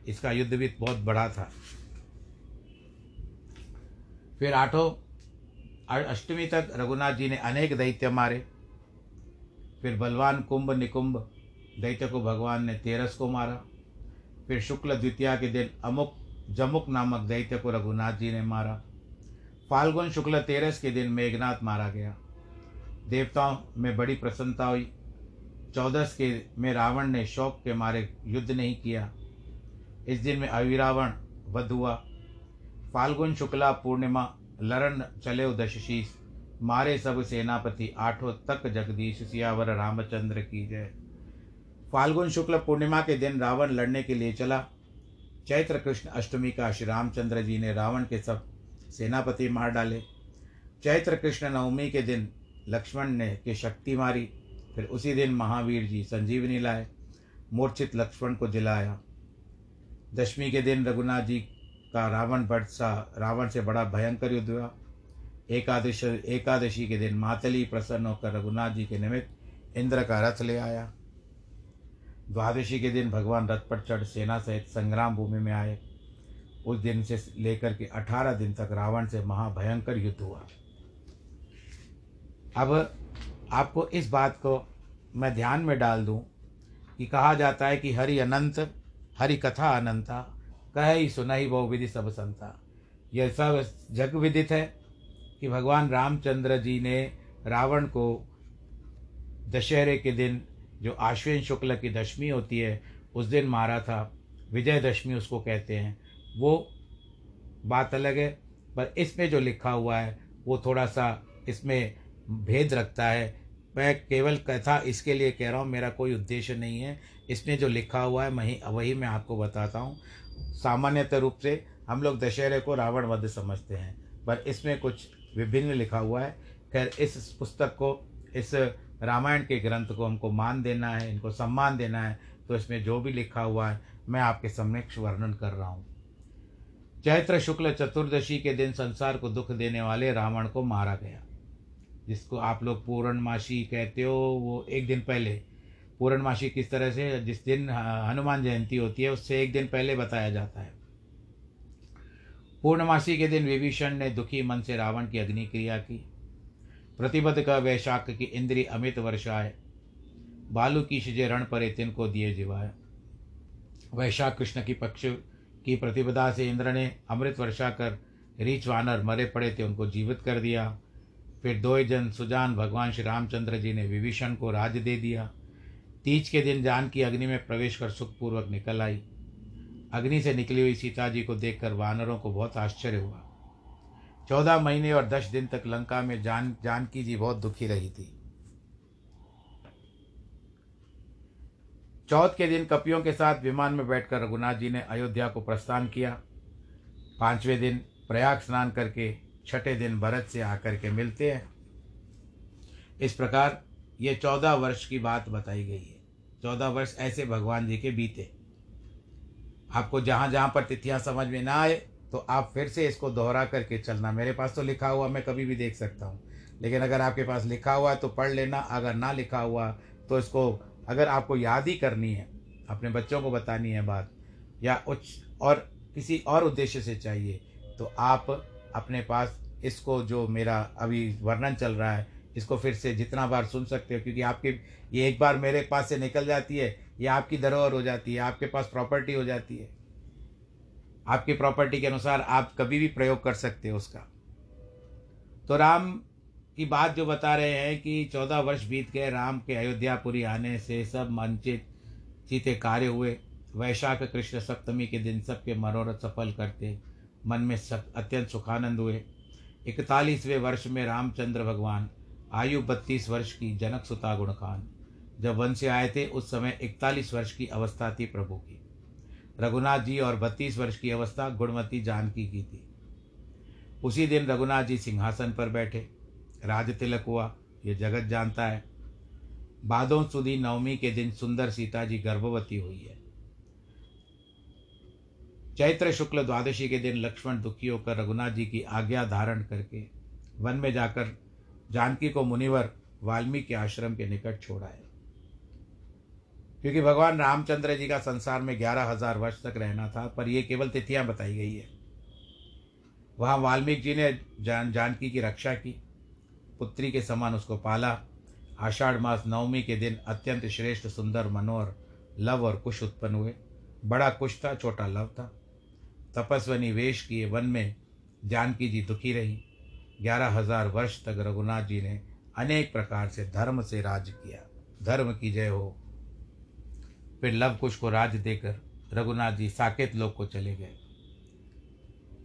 इसका 0.08 0.32
युद्ध 0.32 0.54
भी 0.54 0.68
बहुत 0.80 0.98
बड़ा 0.98 1.30
था। 1.30 1.52
फिर 4.39 4.54
आठों 4.54 5.10
अष्टमी 6.04 6.48
तक 6.48 6.68
रघुनाथ 6.76 7.13
जी 7.13 7.30
ने 7.30 7.38
अनेक 7.38 7.78
दैत्य 7.78 8.10
मारे। 8.10 8.48
फिर 9.82 9.98
बलवान 9.98 10.42
कुंभ 10.42 10.72
निकुंभ, 10.72 11.30
दैत्य 11.80 12.08
को 12.08 12.22
भगवान 12.22 12.63
ने 12.63 12.74
तेरस 12.74 13.15
को 13.15 13.30
मारा। 13.30 13.63
फिर 14.48 14.62
शुक्ल 14.62 14.96
द्वितीया 14.96 15.36
के 15.36 15.48
दिन 15.48 15.70
अमुक 15.84 16.15
जमुक 16.50 16.89
नामक 16.89 17.20
दैत्य 17.20 17.58
को 17.58 17.72
रघुनाथ 17.72 18.13
जी 18.13 18.32
ने 18.32 18.42
मारा। 18.42 18.84
फाल्गुन 19.70 20.12
शुक्ल 20.12 20.39
तेरस 20.39 20.80
के 20.82 20.92
दिन 20.92 21.12
मेघनाथ 21.12 21.63
मारा 21.63 21.89
गया। 21.89 22.18
देवताओं 23.10 23.58
में 23.78 23.98
बड़ी 23.98 24.15
प्रसन्नता 24.15 24.65
हुई। 24.65 24.91
चौदस 25.76 26.15
के 26.17 26.41
में 26.58 26.74
रावण 26.74 27.08
ने 27.08 27.26
शोक 27.26 27.62
के 27.63 27.74
मारे 27.74 28.17
युद्ध 28.26 28.52
नहीं 28.52 28.82
किया। 28.82 29.13
इस 30.08 30.19
दिन 30.19 30.39
में 30.39 30.48
अविरावण 30.48 31.12
वध 31.50 31.72
हुआ। 31.72 31.95
फाल्गुन, 32.93 33.36
शुक्ला, 33.36 33.72
पूर्णिमा 33.72 34.36
लरण 34.62 35.04
चले 35.24 35.54
दशशीष 35.54 36.08
मारे 36.62 36.98
सब 36.98 37.24
सेनापति, 37.24 37.95
आठों 37.98 38.34
तक 38.34 38.67
जगदीश, 38.67 39.24
सियावर, 39.24 39.76
रामचंद्र 39.76 40.41
की 40.41 40.67
जय। 40.67 40.93
फाल्गुन, 41.91 42.30
शुक्ल, 42.30 42.58
पूर्णिमा 42.58 43.02
के 43.02 43.17
दिन 43.17 43.39
रावण 43.39 43.72
लड़ने 43.72 44.04
के 44.04 44.15
लिए 44.15 44.34
चला। 44.34 44.67
चैत्र 45.48 45.78
कृष्ण 45.78 46.10
अष्टमी 46.10 46.52
का 46.52 46.72
श्री 46.72 46.88
रामचंद्र 46.88 47.41
जी 47.41 47.58
ने 47.58 47.74
रावण 47.74 48.04
के 48.04 48.22
सब 48.22 48.45
सेनापति 48.89 49.50
मार 49.50 49.69
डाले। 49.69 50.02
चैत्र 50.84 51.15
कृष्ण 51.15 51.50
नवमी 51.50 51.91
के 51.91 52.02
दिन 52.02 52.30
लक्ष्मण 52.69 53.10
ने 53.10 53.29
की 53.45 53.55
शक्ति 53.55 53.97
मारी। 53.97 54.29
फिर 54.75 54.86
उसी 54.86 55.13
दिन 55.13 55.34
महावीर 55.34 55.84
जी 55.84 56.03
संजीवनी 56.03 56.60
लाए, 56.60 56.88
मूर्छित 57.53 57.95
लक्ष्मण 57.95 58.36
को 58.36 58.47
दिलाया 58.47 58.99
दशमी 60.15 60.51
के 60.51 60.62
दिन 60.62 60.86
रघुनाथ 60.86 61.21
जी 61.21 61.39
का 61.93 62.08
रावण 62.08 62.45
भट्ट 62.47 62.67
सा 62.67 63.13
रावण 63.17 63.49
से 63.49 63.62
बड़ा 63.62 63.84
भयंकर 63.84 64.34
युद्ध 64.34 64.49
हुआ। 64.49 64.73
एकादश, 65.49 66.03
एकादशी 66.03 66.88
के 66.88 66.97
दिन 66.97 67.15
मातली 67.15 67.63
प्रसन्न 67.65 68.05
होकर 68.05 68.34
रघुनाथ 68.34 68.71
जी 68.71 68.86
के 68.86 68.97
निमित्त 68.97 69.77
इंद्र 69.77 70.03
का 70.03 70.29
रथ 70.29 70.41
ले 70.41 70.58
आया। 70.58 70.93
द्वादशी 72.29 72.79
के 72.79 72.89
दिन 72.89 73.10
भगवान 73.12 73.47
रथ 73.47 73.60
पर 73.60 73.79
चढ़ 73.79 74.03
सेना 74.03 74.39
सहित 74.39 74.67
संग्राम 74.67 75.15
भूमि 75.15 75.39
में 75.39 75.51
आए। 75.51 75.79
उस 76.65 76.79
दिन 76.79 77.03
से 77.03 77.23
लेकर 77.38 77.73
के 77.73 77.86
अठारह 77.86 78.34
दिन 78.34 78.53
तक 78.53 78.69
रावण 78.71 79.08
से 79.08 79.25
महाभयंकर 79.25 79.97
युद्ध 79.97 80.21
हुआ। 80.21 80.47
अब 82.57 82.97
आपको 83.51 83.88
इस 83.88 84.09
बात 84.09 84.38
को 84.38 84.75
मैं 85.15 85.33
ध्यान 85.33 85.62
में 85.62 85.79
डाल 85.79 86.05
दूँ 86.05 86.25
कि 86.97 87.05
कहा 87.05 87.33
जाता 87.33 87.67
है 87.67 87.77
कि 87.77 87.93
हरि 87.93 88.19
अनंत, 88.19 88.73
हरि 89.19 89.38
कथा 89.38 89.77
अनंता, 89.77 90.35
कह 90.75 90.91
ही 90.91 91.09
सुना 91.09 91.33
ही 91.33 91.47
बहु 91.47 91.67
विधि 91.67 91.88
सब 91.88 92.09
संता। 92.09 92.62
यह 93.13 93.29
सब 93.29 93.71
जग 93.91 94.15
विदित 94.15 94.51
है 94.51 94.75
कि 95.39 95.49
भगवान 95.49 95.89
रामचंद्र 95.89 96.57
जी 96.57 96.79
ने 96.79 97.17
रावण 97.45 97.85
को 97.85 98.25
दशहरे 99.49 99.97
के 99.97 100.12
दिन 100.12 100.45
जो 100.81 100.91
आश्विन 100.91 101.41
शुक्ल 101.41 101.75
की 101.75 101.89
दशमी 101.89 102.29
होती 102.29 102.59
है, 102.59 102.81
उस 103.15 103.25
दिन 103.25 103.45
मारा 103.45 103.79
था। 103.79 104.13
विजयदशमी 104.51 105.13
उसको 105.13 105.39
कहते 105.39 105.75
हैं। 105.75 105.97
वो 106.38 106.67
बात 107.65 107.93
अलग 107.93 108.17
है, 108.17 108.39
पर 108.75 108.93
इसमें 108.97 109.29
जो 109.29 109.39
लिखा 109.39 109.71
हुआ 109.71 109.97
है, 109.97 110.19
वो 110.47 110.57
थोड़ा 110.65 110.85
सा 110.85 111.27
इसमें 111.47 111.95
भेद 112.30 112.74
रखता 112.74 113.08
है। 113.08 113.38
मैं 113.76 113.94
केवल 114.00 114.38
कथा 114.48 114.78
इसके 114.88 115.13
लिए 115.13 115.32
कह 115.32 115.50
रहा 115.50 115.60
हूँ, 115.62 115.68
मेरा 115.68 115.89
कोई 115.89 116.13
उद्देश्य 116.13 116.56
नहीं 116.56 116.80
है। 116.80 117.00
इसमें 117.30 117.58
जो 117.58 117.68
लिखा 117.68 118.02
हुआ 118.02 118.24
है, 118.24 118.30
वही 118.30 118.60
वही 118.65 118.94
मैं 118.94 119.08
आपको 119.08 119.38
बताता 119.38 119.80
हूँ। 119.80 119.98
सामान्यतः 120.56 121.18
रूप 121.18 121.38
से 121.44 121.63
हम 121.89 122.04
लोग 122.04 122.20
दशहरे 122.20 122.60
को 122.60 122.76
रावण 122.76 123.06
वध 123.06 123.28
समझते 123.28 123.76
हैं, 123.76 123.96
पर 124.26 124.44
इसमें 124.48 124.80
कुछ 124.80 125.08
विभिन्न 125.38 125.74
लिखा 125.74 125.98
हुआ 125.98 126.22
है। 126.22 126.32
खैर, 126.74 126.92
इस 127.00 127.32
पुस्तक 127.39 127.76
को, 127.76 128.00
इस 128.36 128.54
रामायण 129.04 129.44
के 129.44 129.60
ग्रंथ 129.60 129.96
को 129.96 130.06
हमको 130.06 130.32
मान 130.32 130.62
देना 130.63 130.96
है, 130.96 131.12
इनको 131.12 131.32
सम्मान 131.32 131.78
देना 131.78 132.04
है 132.04 132.18
तो 132.48 132.56
इसमें 132.56 132.84
जो 132.84 133.00
भी 133.00 133.12
लिखा 133.13 133.42
हुआ 133.42 133.70
है, 133.70 133.80
मैं 134.10 134.20
आपके 134.22 134.50
समक्ष 134.50 134.98
वर्णन 134.98 135.34
कर 135.34 135.52
रहा 135.52 135.68
हूँ। 135.68 135.86
चैत्र 137.04 137.39
शुक्ल 137.39 137.72
चतुर्दशी 137.72 138.38
के 138.39 138.54
दिन 138.54 138.72
संसार 138.74 139.18
को 139.18 139.30
दुख 139.30 139.52
देने 139.52 139.82
वाले 139.82 140.12
रावण 140.13 140.48
को 140.48 140.63
मारा 140.63 140.96
गया। 140.96 141.22
जिसको 142.10 142.38
आप 142.38 142.63
लोग 142.63 142.86
पूर्णमासी 142.86 143.63
कहते 143.63 144.04
हो, 144.04 144.15
वो 144.15 144.65
एक 144.69 144.88
दिन 144.88 145.02
पहले। 145.02 145.41
पूर्णमासी 146.00 146.50
किस 146.50 146.72
तरह 146.72 146.91
से, 146.91 147.19
जिस 147.19 147.45
दिन 147.45 147.69
हनुमान 147.69 148.43
जयंती 148.43 148.76
होती 148.76 149.04
है, 149.04 149.10
उससे 149.10 149.41
एक 149.41 149.52
दिन 149.52 149.67
पहले 149.67 149.95
बताया 149.95 150.30
जाता 150.30 150.62
है। 150.62 150.74
पूर्णमासी 152.62 153.17
के 153.17 153.28
दिन 153.28 153.45
विभीषण 153.45 153.93
ने 153.93 154.10
दुखी 154.10 154.41
मन 154.41 154.62
से 154.62 154.76
रावण 154.76 155.10
की 155.10 155.17
अग्नि 155.17 155.45
क्रिया 155.45 155.78
की। 155.78 156.06
प्रतिबद्ध 156.98 157.41
का 157.41 157.58
वैशाख 157.58 158.10
की 158.10 158.24
इंद्री 158.24 158.63
अमित 158.63 159.00
वर्षाए 159.00 159.54
बालू 160.52 160.82
की 160.82 161.00
शिजे 161.00 161.28
रण 161.28 161.43
परे 161.43 161.69
तिन 161.69 161.91
को 161.91 162.08
दिए 162.08 162.34
जिवाए। 162.34 162.69
वैशाख 163.93 164.38
कृष्ण 164.38 164.63
की 164.63 164.74
पक्ष 164.74 165.06
की 165.65 165.76
प्रतिपदा 165.76 166.32
से 166.32 166.50
इंद्र 166.50 166.72
ने 166.72 166.95
अमृत 167.10 167.39
वर्षा 167.39 167.69
कर 167.69 168.00
रीच 168.39 168.67
वानर 168.67 169.04
मरे 169.04 169.26
पड़े 169.26 169.56
थे, 169.60 169.63
उनको 169.63 169.88
जीवित 169.88 170.22
कर 170.22 170.39
दिया। 170.39 170.80
फिर 171.43 171.60
दो 171.60 171.84
जन 171.84 172.12
सुजान 172.12 172.56
भगवान 172.56 172.91
श्री 172.91 173.04
रामचंद्र 173.04 173.58
जी 173.58 173.73
ने 173.73 173.88
विभीषण 173.88 174.36
को 174.36 174.52
राज 174.52 174.78
दे 174.78 174.97
दिया। 174.97 175.32
तीज 176.04 176.30
के 176.30 176.41
दिन 176.41 176.63
जान 176.63 176.89
की 176.89 177.02
अग्नि 177.02 177.28
में 177.28 177.45
प्रवेश 177.47 177.75
कर 177.75 177.89
सुखपूर्वक 177.89 178.47
निकल 178.49 178.82
आई। 178.82 178.97
अग्नि 179.93 180.21
से 180.21 180.34
निकली 180.34 180.62
हुई 180.62 180.75
सीता 180.75 181.10
जी 181.10 181.23
को 181.23 181.36
देखकर 181.36 181.73
वानरों 181.73 182.19
को 182.19 182.32
बहुत 182.32 182.58
आश्चर्य 182.58 182.97
हुआ। 182.97 183.21
चौदह 184.30 184.60
महीने 184.60 184.93
और 184.93 185.06
दस 185.06 185.25
दिन 185.25 185.47
तक 185.47 185.63
लंका 185.67 186.02
में 186.02 186.21
जान, 186.23 186.56
जानकी 186.63 187.04
जी 187.04 187.15
बहुत 187.15 187.38
दुखी 187.38 187.67
रही 187.67 187.89
थी। 187.89 188.15
चौथ 192.10 192.30
के 192.30 192.47
दिन 192.47 192.65
कपियों 192.65 193.02
के 193.02 193.12
साथ 193.13 193.41
विमान 193.41 193.73
में 193.73 193.88
बैठकर 193.88 194.21
रघुनाथ 194.21 194.56
जी 194.56 194.69
ने 194.69 194.82
अयोध्या 194.82 195.28
को 195.28 195.41
प्रस्थान 195.41 195.88
किया। 195.88 196.21
पाँचवें 197.19 197.60
दिन 197.60 197.78
प्रयाग 198.08 198.39
स्नान 198.39 198.71
करके 198.71 199.29
छठे 199.49 199.75
दिन 199.75 199.99
भरत 199.99 200.27
से 200.33 200.41
आकर 200.41 200.75
के 200.75 200.89
मिलते 200.91 201.31
हैं। 201.31 201.47
इस 203.01 203.13
प्रकार 203.13 203.62
ये 204.01 204.15
चौदह 204.15 204.53
वर्ष 204.55 204.85
की 204.85 204.99
बात 204.99 205.29
बताई 205.29 205.63
गई 205.65 205.83
है। 205.83 205.97
चौदह 206.43 206.67
वर्ष 206.69 206.95
ऐसे 206.99 207.25
भगवान 207.25 207.67
जी 207.67 207.77
के 207.77 207.91
बीते। 207.91 208.29
आपको 209.71 210.01
जहाँ 210.01 210.29
जहाँ 210.31 210.51
पर 210.55 210.63
तिथियाँ 210.63 210.99
समझ 210.99 211.27
में 211.27 211.41
ना 211.43 211.53
आए 211.53 211.75
तो 212.12 212.17
आप 212.29 212.51
फिर 212.53 212.67
से 212.67 212.88
इसको 212.88 213.09
दोहरा 213.12 213.43
करके 213.45 213.77
चलना। 213.79 214.12
मेरे 214.12 214.31
पास 214.31 214.55
तो 214.55 214.62
लिखा 214.62 214.88
हुआ, 214.88 215.07
मैं 215.07 215.23
कभी 215.23 215.45
भी 215.45 215.55
देख 215.55 215.75
सकता 215.75 216.05
हूँ। 216.05 216.21
लेकिन 216.62 216.81
अगर 216.81 217.01
आपके 217.01 217.23
पास 217.23 217.45
लिखा 217.45 217.73
हुआ 217.73 217.89
है 217.91 217.95
तो 217.95 218.07
पढ़ 218.09 218.31
लेना। 218.31 218.57
अगर 218.57 218.93
ना 218.95 219.12
लिखा 219.12 219.39
हुआ 219.39 219.69
तो 220.09 220.19
इसको 220.19 220.51
अगर 220.89 221.07
आपको 221.07 221.35
याद 221.38 221.67
ही 221.67 221.73
करनी 221.75 222.13
है, 222.13 222.27
अपने 222.69 222.89
बच्चों 222.89 223.21
को 223.21 223.31
बतानी 223.31 223.71
है 223.71 223.81
बात, 223.81 224.12
या 224.63 224.83
उच्च 224.88 225.07
और 225.41 225.55
किसी 225.95 226.17
और 226.27 226.43
उद्देश्य 226.43 226.81
से 226.81 226.95
चाहिए 226.95 227.39
तो 227.79 227.91
आप 227.99 228.29
अपने 228.75 229.01
पास 229.01 229.38
इसको 229.65 230.04
जो 230.04 230.28
मेरा 230.28 230.72
अभी 230.78 231.17
वर्णन 231.22 231.56
चल 231.56 231.72
रहा 231.72 231.91
है, 231.91 232.08
इसको 232.38 232.58
फिर 232.58 232.74
से 232.74 232.95
जितना 232.95 233.28
बार 233.28 233.45
सुन 233.45 233.65
सकते 233.65 233.95
हो, 233.95 234.02
क्योंकि 234.02 234.22
आपके, 234.22 234.50
ये 234.93 235.08
एक 235.08 235.19
बार 235.19 235.38
मेरे 235.38 235.62
पास 235.62 235.89
से 235.89 235.98
निकल 235.98 236.26
जाती 236.26 236.58
है, 236.58 236.93
ये 237.00 237.08
आपकी 237.08 237.38
धरोहर 237.38 237.72
हो 237.72 237.82
जाती 237.82 238.13
है, 238.13 238.19
आपके 238.19 238.45
पास 238.45 238.65
प्रॉपर्टी 238.65 239.13
हो 239.13 239.24
जाती 239.24 239.58
है। 239.58 239.69
आपकी 241.08 241.34
प्रॉपर्टी 241.34 241.82
के 241.82 241.88
अनुसार 241.88 242.22
आप 242.22 242.56
कभी 242.58 242.80
भी 242.80 242.88
प्रयोग 242.88 243.24
कर 243.24 243.34
सकते 243.34 243.69
हो 243.69 243.78
उसका। 243.78 244.00
तो 245.48 245.58
राम 245.58 245.91
की 246.56 246.65
बात 246.65 246.95
जो 246.95 247.06
बता 247.06 247.36
रहे 247.36 247.52
हैं 247.52 247.82
कि 247.82 248.10
चौदह 248.13 248.39
वर्ष 248.39 248.65
बीत 248.65 248.91
गए, 248.91 249.10
राम 249.10 249.39
के 249.39 249.56
अयोध्यापुरी 249.56 250.24
आने 250.24 250.60
से 250.60 250.86
सब 250.86 251.10
मंचित 251.12 251.65
चीते 252.30 252.56
कार्य 252.56 252.86
हुए। 252.86 253.17
वैशाख 253.56 254.04
कृष्ण 254.04 254.39
सप्तमी 254.39 254.88
के 254.88 255.00
दिन 255.00 255.22
सबके 255.22 255.54
मनोरथ 255.54 255.98
सफल 255.98 256.32
करते। 256.32 256.80
मन 257.28 257.41
में 257.41 257.58
सब 257.58 257.93
अत्यंत 257.93 258.28
सुखानंद 258.28 258.80
हुए। 258.80 259.04
इकतालीसवें 259.69 260.38
वर्ष 260.38 260.67
में 260.67 260.86
रामचंद्र 260.86 261.43
भगवान, 261.43 261.89
आयु 262.34 262.62
बत्तीस 262.62 263.10
वर्ष 263.10 263.34
की 263.34 263.58
जनक 263.58 263.86
सुता 263.86 264.15
गुणखान 264.15 264.69
जब 265.19 265.36
वन 265.36 265.53
से 265.53 265.67
आए 265.67 265.89
थे, 265.89 266.08
उस 266.08 266.32
समय 266.32 266.60
इकतालीस 266.62 267.13
वर्ष 267.13 267.36
की 267.36 267.47
अवस्था 267.47 267.95
थी 267.99 268.05
प्रभु 268.05 268.36
की। 268.36 268.62
रघुनाथ 269.39 269.79
जी 269.79 269.99
और 269.99 270.15
बत्तीस 270.15 270.58
वर्ष 270.58 270.77
की 270.77 270.89
अवस्था 270.89 271.29
गुणवती 271.29 271.82
जानकी 271.82 272.27
की 272.27 272.43
थी। 272.43 272.63
उसी 273.84 274.08
दिन 274.08 274.25
रघुनाथ 274.25 274.63
जी 274.63 274.77
सिंहासन 274.77 275.32
पर 275.32 275.49
बैठे। 275.49 275.89
राज 276.45 276.79
तिलक 276.79 277.05
हुआ, 277.08 277.36
ये 277.65 277.75
जगत 277.75 278.03
जानता 278.03 278.45
है। 278.45 278.63
बादों 279.65 280.08
सुधी 280.08 280.38
नवमी 280.38 280.77
के 280.77 280.91
दिन 280.91 281.12
सुंदर 281.12 281.49
सीता 281.49 281.86
जी 281.86 281.99
गर्भवती 281.99 282.58
हुई 282.58 282.79
है। 282.79 283.09
चैत्र 285.60 285.91
शुक्ल 285.91 286.24
द्वादशी 286.24 286.69
के 286.69 286.80
दिन 286.80 286.98
लक्ष्मण 286.98 287.41
दुखी 287.41 287.67
होकर 287.67 287.98
रघुनाथ 287.98 288.32
जी 288.32 288.45
की 288.45 288.62
आज्ञा 288.62 289.06
धारण 289.06 289.43
करके 289.43 289.84
वन 290.39 290.56
में 290.56 290.74
जाकर 290.74 291.17
जानकी 291.72 292.10
को 292.10 292.24
मुनिवर 292.24 292.69
वाल्मीकि 293.04 293.54
आश्रम 293.54 293.95
के 293.95 294.06
निकट 294.06 294.41
छोड़ाए 294.41 294.80
क्योंकि 296.62 296.82
भगवान 296.82 297.17
रामचंद्र 297.17 297.76
जी 297.76 297.88
का 297.88 297.98
संसार 298.00 298.41
में 298.41 298.58
ग्यारह 298.60 298.84
हज़ार 298.84 299.17
वर्ष 299.17 299.43
तक 299.43 299.54
रहना 299.58 299.89
था, 299.89 300.08
पर 300.08 300.30
यह 300.30 300.41
केवल 300.41 300.69
तिथियाँ 300.69 301.06
बताई 301.08 301.36
गई 301.36 301.54
है। 301.56 301.67
वहाँ 303.19 303.38
वाल्मीकि 303.38 303.82
जी 303.82 303.95
ने 303.95 304.19
जान, 304.39 304.72
जानकी 304.72 305.12
की 305.12 305.19
रक्षा 305.19 305.54
की, 305.54 305.72
पुत्री 306.60 306.91
के 306.91 307.02
समान 307.02 307.36
उसको 307.36 307.58
पाला। 307.58 308.02
आषाढ़ 308.60 308.98
मास 308.98 309.24
नवमी 309.28 309.63
के 309.63 309.76
दिन 309.76 310.00
अत्यंत 310.08 310.45
श्रेष्ठ, 310.45 310.88
सुंदर, 310.88 311.28
मनोहर, 311.28 311.74
लव 312.19 312.45
और 312.45 312.56
कुश 312.56 312.84
उत्पन्न 312.84 313.15
हुए। 313.15 313.34
बड़ा 313.86 314.10
कुश 314.10 314.39
था, 314.45 314.56
छोटा 314.56 314.88
लव 314.88 315.08
था। 315.08 315.38
तपस्वनी 316.15 316.72
वेश 316.72 317.06
किए 317.08 317.26
वन 317.26 317.45
में 317.45 317.76
जानकी 318.26 318.69
जी 318.69 318.82
दुखी 318.82 319.13
रही। 319.13 319.39
ग्यारह 320.02 320.28
हज़ार 320.30 320.67
वर्ष 320.67 321.04
तक 321.06 321.15
रघुनाथ 321.19 321.63
जी 321.63 321.82
ने 321.82 322.00
अनेक 322.38 322.72
प्रकार 322.74 323.08
से 323.08 323.26
धर्म 323.26 323.62
से 323.62 323.82
राज 323.82 324.10
किया। 324.10 324.39
धर्म 324.84 325.13
की 325.13 325.32
जय 325.32 325.48
हो। 325.48 325.76
फिर 327.22 327.34
लव 327.34 327.56
कुश 327.56 327.76
को 327.76 327.89
राज 327.89 328.15
देकर 328.15 328.62
रघुनाथ 328.93 329.32
जी 329.32 329.50
साकेत 329.50 329.95
लोक 329.95 330.15
को 330.15 330.26
चले 330.26 330.56
गए। 330.56 330.76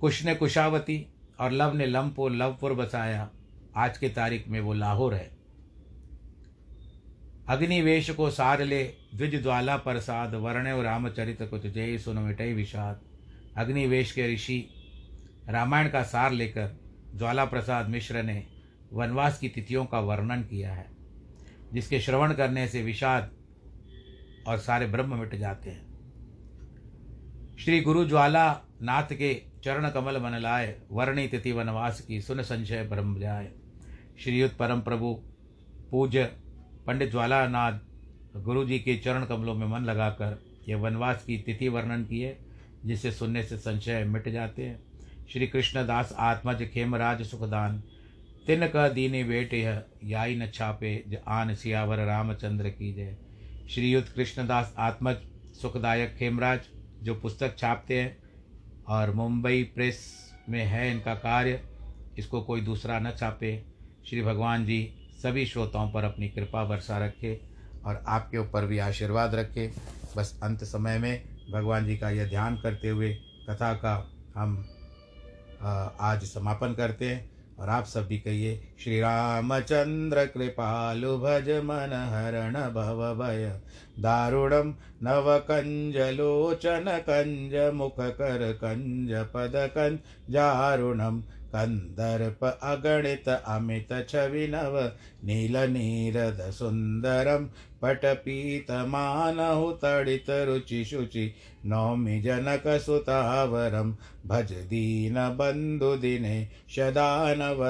कुश 0.00 0.22
ने 0.24 0.34
कुशावती 0.34 1.06
और 1.40 1.50
लव 1.50 1.74
ने 1.74 1.86
लमपुर 1.86 2.30
लवपुर 2.32 2.72
बसाया। 2.72 3.28
आज 3.76 3.98
के 3.98 4.08
तारीख 4.08 4.48
में 4.48 4.60
वो 4.60 4.72
लाहौर 4.72 5.14
है। 5.14 5.30
अग्निवेश 7.48 8.10
को 8.10 8.30
सार 8.30 8.62
ले, 8.62 8.84
द्विज 9.14 9.34
द्वाला 9.42 9.76
प्रसाद 9.76 10.34
वर्ण 10.34 10.82
रामचरित 10.82 11.42
कुछ 11.42 11.66
जय 11.66 11.98
सुन 11.98 12.18
मिटई 12.18 12.52
विषाद। 12.52 13.00
अग्निवेश 13.56 14.12
के 14.12 14.32
ऋषि 14.34 14.58
रामायण 15.48 15.88
का 15.88 16.02
सार 16.02 16.32
लेकर 16.32 16.76
ज्वाला 17.14 17.44
प्रसाद 17.44 17.88
मिश्र 17.88 18.22
ने 18.22 18.46
वनवास 18.92 19.38
की 19.38 19.48
तिथियों 19.48 19.84
का 19.86 20.00
वर्णन 20.00 20.42
किया 20.42 20.74
है, 20.74 20.86
जिसके 21.72 22.00
श्रवण 22.00 22.32
करने 22.32 22.66
से 22.68 22.82
विषाद 22.82 23.30
और 24.48 24.58
सारे 24.58 24.86
ब्रह्म 24.86 25.18
मिट 25.18 25.34
जाते 25.34 25.70
हैं। 25.70 25.82
श्री 27.56 27.80
गुरु 27.80 28.04
ज्वाला 28.04 28.46
नाथ 28.82 29.12
के 29.12 29.34
चरण 29.64 29.88
कमल 29.90 30.18
मन 30.18 30.38
लाए 30.38 30.74
वर्णी 30.90 31.26
तिथि 31.28 31.52
वनवास 31.52 32.00
की 32.00 32.20
सुन 32.20 32.42
संशय 32.42 32.82
ब्रह्म 32.84 33.20
जाए। 33.20 33.52
श्रीयुत 34.18 34.56
परम 34.56 34.80
प्रभु 34.80 35.14
पूज्य 35.90 36.24
पंडित 36.86 37.10
ज्वालानाथ 37.10 37.78
गुरु 38.36 38.64
जी 38.64 38.78
के 38.78 38.96
चरण 38.96 39.24
कमलों 39.24 39.54
में 39.54 39.66
मन 39.66 39.84
लगाकर 39.84 40.42
यह 40.68 40.76
वनवास 40.76 41.24
की 41.24 41.38
तिथि 41.38 41.68
वर्णन 41.68 42.04
किए। 42.04 42.36
जिसे 42.84 43.10
सुनने 43.12 43.42
से 43.42 43.56
संशय 43.56 44.04
मिट 44.04 44.28
जाते 44.28 44.62
हैं। 44.62 44.82
श्री 45.32 45.46
कृष्णदास 45.46 46.14
आत्मज 46.18 46.62
खेमराज 46.64 47.22
सुखदान। 47.22 47.82
तिन 48.46 48.66
क 48.66 48.88
दीनी 48.94 49.22
बेट 49.24 49.54
यह, 49.54 49.82
याई 50.04 50.34
न 50.36 50.46
छापे 50.46 51.04
ज 51.08 51.18
आन 51.28 51.54
सियावर 51.54 52.04
रामचंद्र 52.06 52.68
की 52.70 52.92
जय। 52.92 53.16
श्रीयुत 53.70 54.08
कृष्णदास 54.08 54.74
आत्मज 54.78 55.16
सुखदायक 55.62 56.14
खेमराज 56.16 56.60
जो 57.02 57.14
पुस्तक 57.14 57.56
छापते 57.58 58.00
हैं 58.00 58.16
और 58.88 59.14
मुंबई 59.14 59.62
प्रेस 59.74 60.02
में 60.48 60.64
है 60.64 60.90
इनका 60.90 61.14
कार्य, 61.14 61.60
इसको 62.18 62.42
कोई 62.42 62.60
दूसरा 62.60 62.98
न 62.98 63.10
छापे। 63.10 63.56
श्री 64.08 64.22
भगवान 64.22 64.64
जी 64.66 64.82
सभी 65.22 65.46
श्रोताओं 65.46 65.90
पर 65.90 66.04
अपनी 66.04 66.28
कृपा 66.28 66.64
बरसा 66.64 66.98
रखे 66.98 67.40
और 67.86 68.02
आपके 68.08 68.38
ऊपर 68.38 68.66
भी 68.66 68.78
आशीर्वाद 68.78 69.34
रखे। 69.34 69.70
बस 70.16 70.38
अंत 70.42 70.64
समय 70.64 70.98
में 70.98 71.33
भगवान 71.50 71.86
जी 71.86 71.96
का 71.96 72.10
यह 72.10 72.28
ध्यान 72.28 72.56
करते 72.56 72.88
हुए 72.88 73.14
कथा 73.48 73.72
का 73.74 73.94
हम 74.34 74.56
आज 76.00 76.24
समापन 76.24 76.74
करते 76.74 77.08
हैं 77.08 77.30
और 77.58 77.68
आप 77.68 77.84
सब 77.84 78.06
भी 78.06 78.18
कहिए 78.18 78.56
श्री 78.80 78.98
रामचंद्र 79.00 80.24
कृपालु 80.26 81.16
भज 81.18 81.50
मन 81.64 81.92
हरण 82.12 82.54
भव 82.74 83.02
भय। 83.14 83.60
दारुणम 83.98 84.74
नव 85.02 85.38
कंज 85.50 85.96
लोचन 86.16 86.84
कंज 87.08 87.54
मुख 87.74 88.00
कर 88.00 88.52
कंज 88.54 89.12
पद 89.34 89.52
कंज 89.76 89.98
जारुणम 90.32 91.22
कन्दर्प 91.54 92.44
अगणित 92.44 93.28
अमित 93.28 93.92
छविनव 94.08 94.76
नीलनीरद 95.26 96.40
सुन्दरं 96.58 97.46
पटपीतमानहु 97.82 99.68
तडितरुचिशुचि 99.82 101.26
नौमि 101.72 102.16
जनकसुतावरं 102.24 103.92
भज 104.28 104.50
दीनबन्धुदिने 104.72 106.36
शदानवदैत्यवंश 106.76 107.64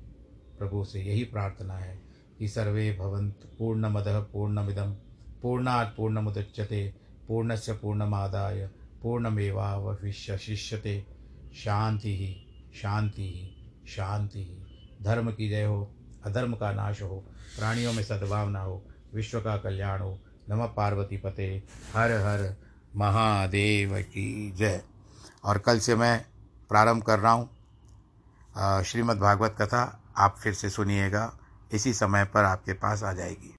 प्रभु 0.59 0.85
से 0.85 1.01
यही 1.01 1.23
प्रार्थना 1.23 1.73
है 1.73 2.01
कि 2.39 2.47
सर्वे 2.47 2.97
भवंत 2.99 3.33
पूर्ण 3.59 3.93
पूर्णमद 3.93 4.29
पूर्णमिदम 4.33 4.95
पूर्णात् 5.41 5.97
पूर्णमुदच्यते, 5.97 6.93
पूर्णस्य 7.27 7.73
पूर्णमादाय 7.73 8.69
पूर्णमेवावशिष्य 9.01 10.37
शिष्यते 10.37 11.05
शांति 11.55 12.17
ही 12.17 12.48
शांति 12.73 13.21
ही 13.23 13.89
शांति 13.89 14.39
ही। 14.39 15.03
धर्म 15.03 15.31
की 15.31 15.49
जय 15.49 15.63
हो, 15.63 15.91
अधर्म 16.25 16.53
का 16.53 16.71
नाश 16.71 17.01
हो, 17.01 17.23
प्राणियों 17.57 17.93
में 17.93 18.03
सद्भावना 18.03 18.61
हो, 18.61 18.83
विश्व 19.13 19.39
का 19.41 19.57
कल्याण 19.57 20.01
हो। 20.01 20.19
नम 20.49 20.65
पार्वती 20.67 21.17
पते, 21.17 21.63
हर 21.95 22.11
हर 22.11 22.55
महादेव 22.95 23.99
की 24.01 24.51
जय। 24.51 24.81
और 25.43 25.57
कल 25.57 25.79
से 25.79 25.95
मैं 25.95 26.25
प्रारंभ 26.69 27.03
कर 27.03 27.19
रहा 27.19 27.31
हूँ 27.31 28.83
श्रीमद् 28.83 29.19
भागवत 29.19 29.55
कथा। 29.61 29.81
आप 30.17 30.35
फिर 30.43 30.53
से 30.53 30.69
सुनिएगा, 30.69 31.31
इसी 31.71 31.93
समय 31.93 32.25
पर 32.25 32.43
आपके 32.43 32.73
पास 32.73 33.03
आ 33.03 33.13
जाएगी। 33.13 33.47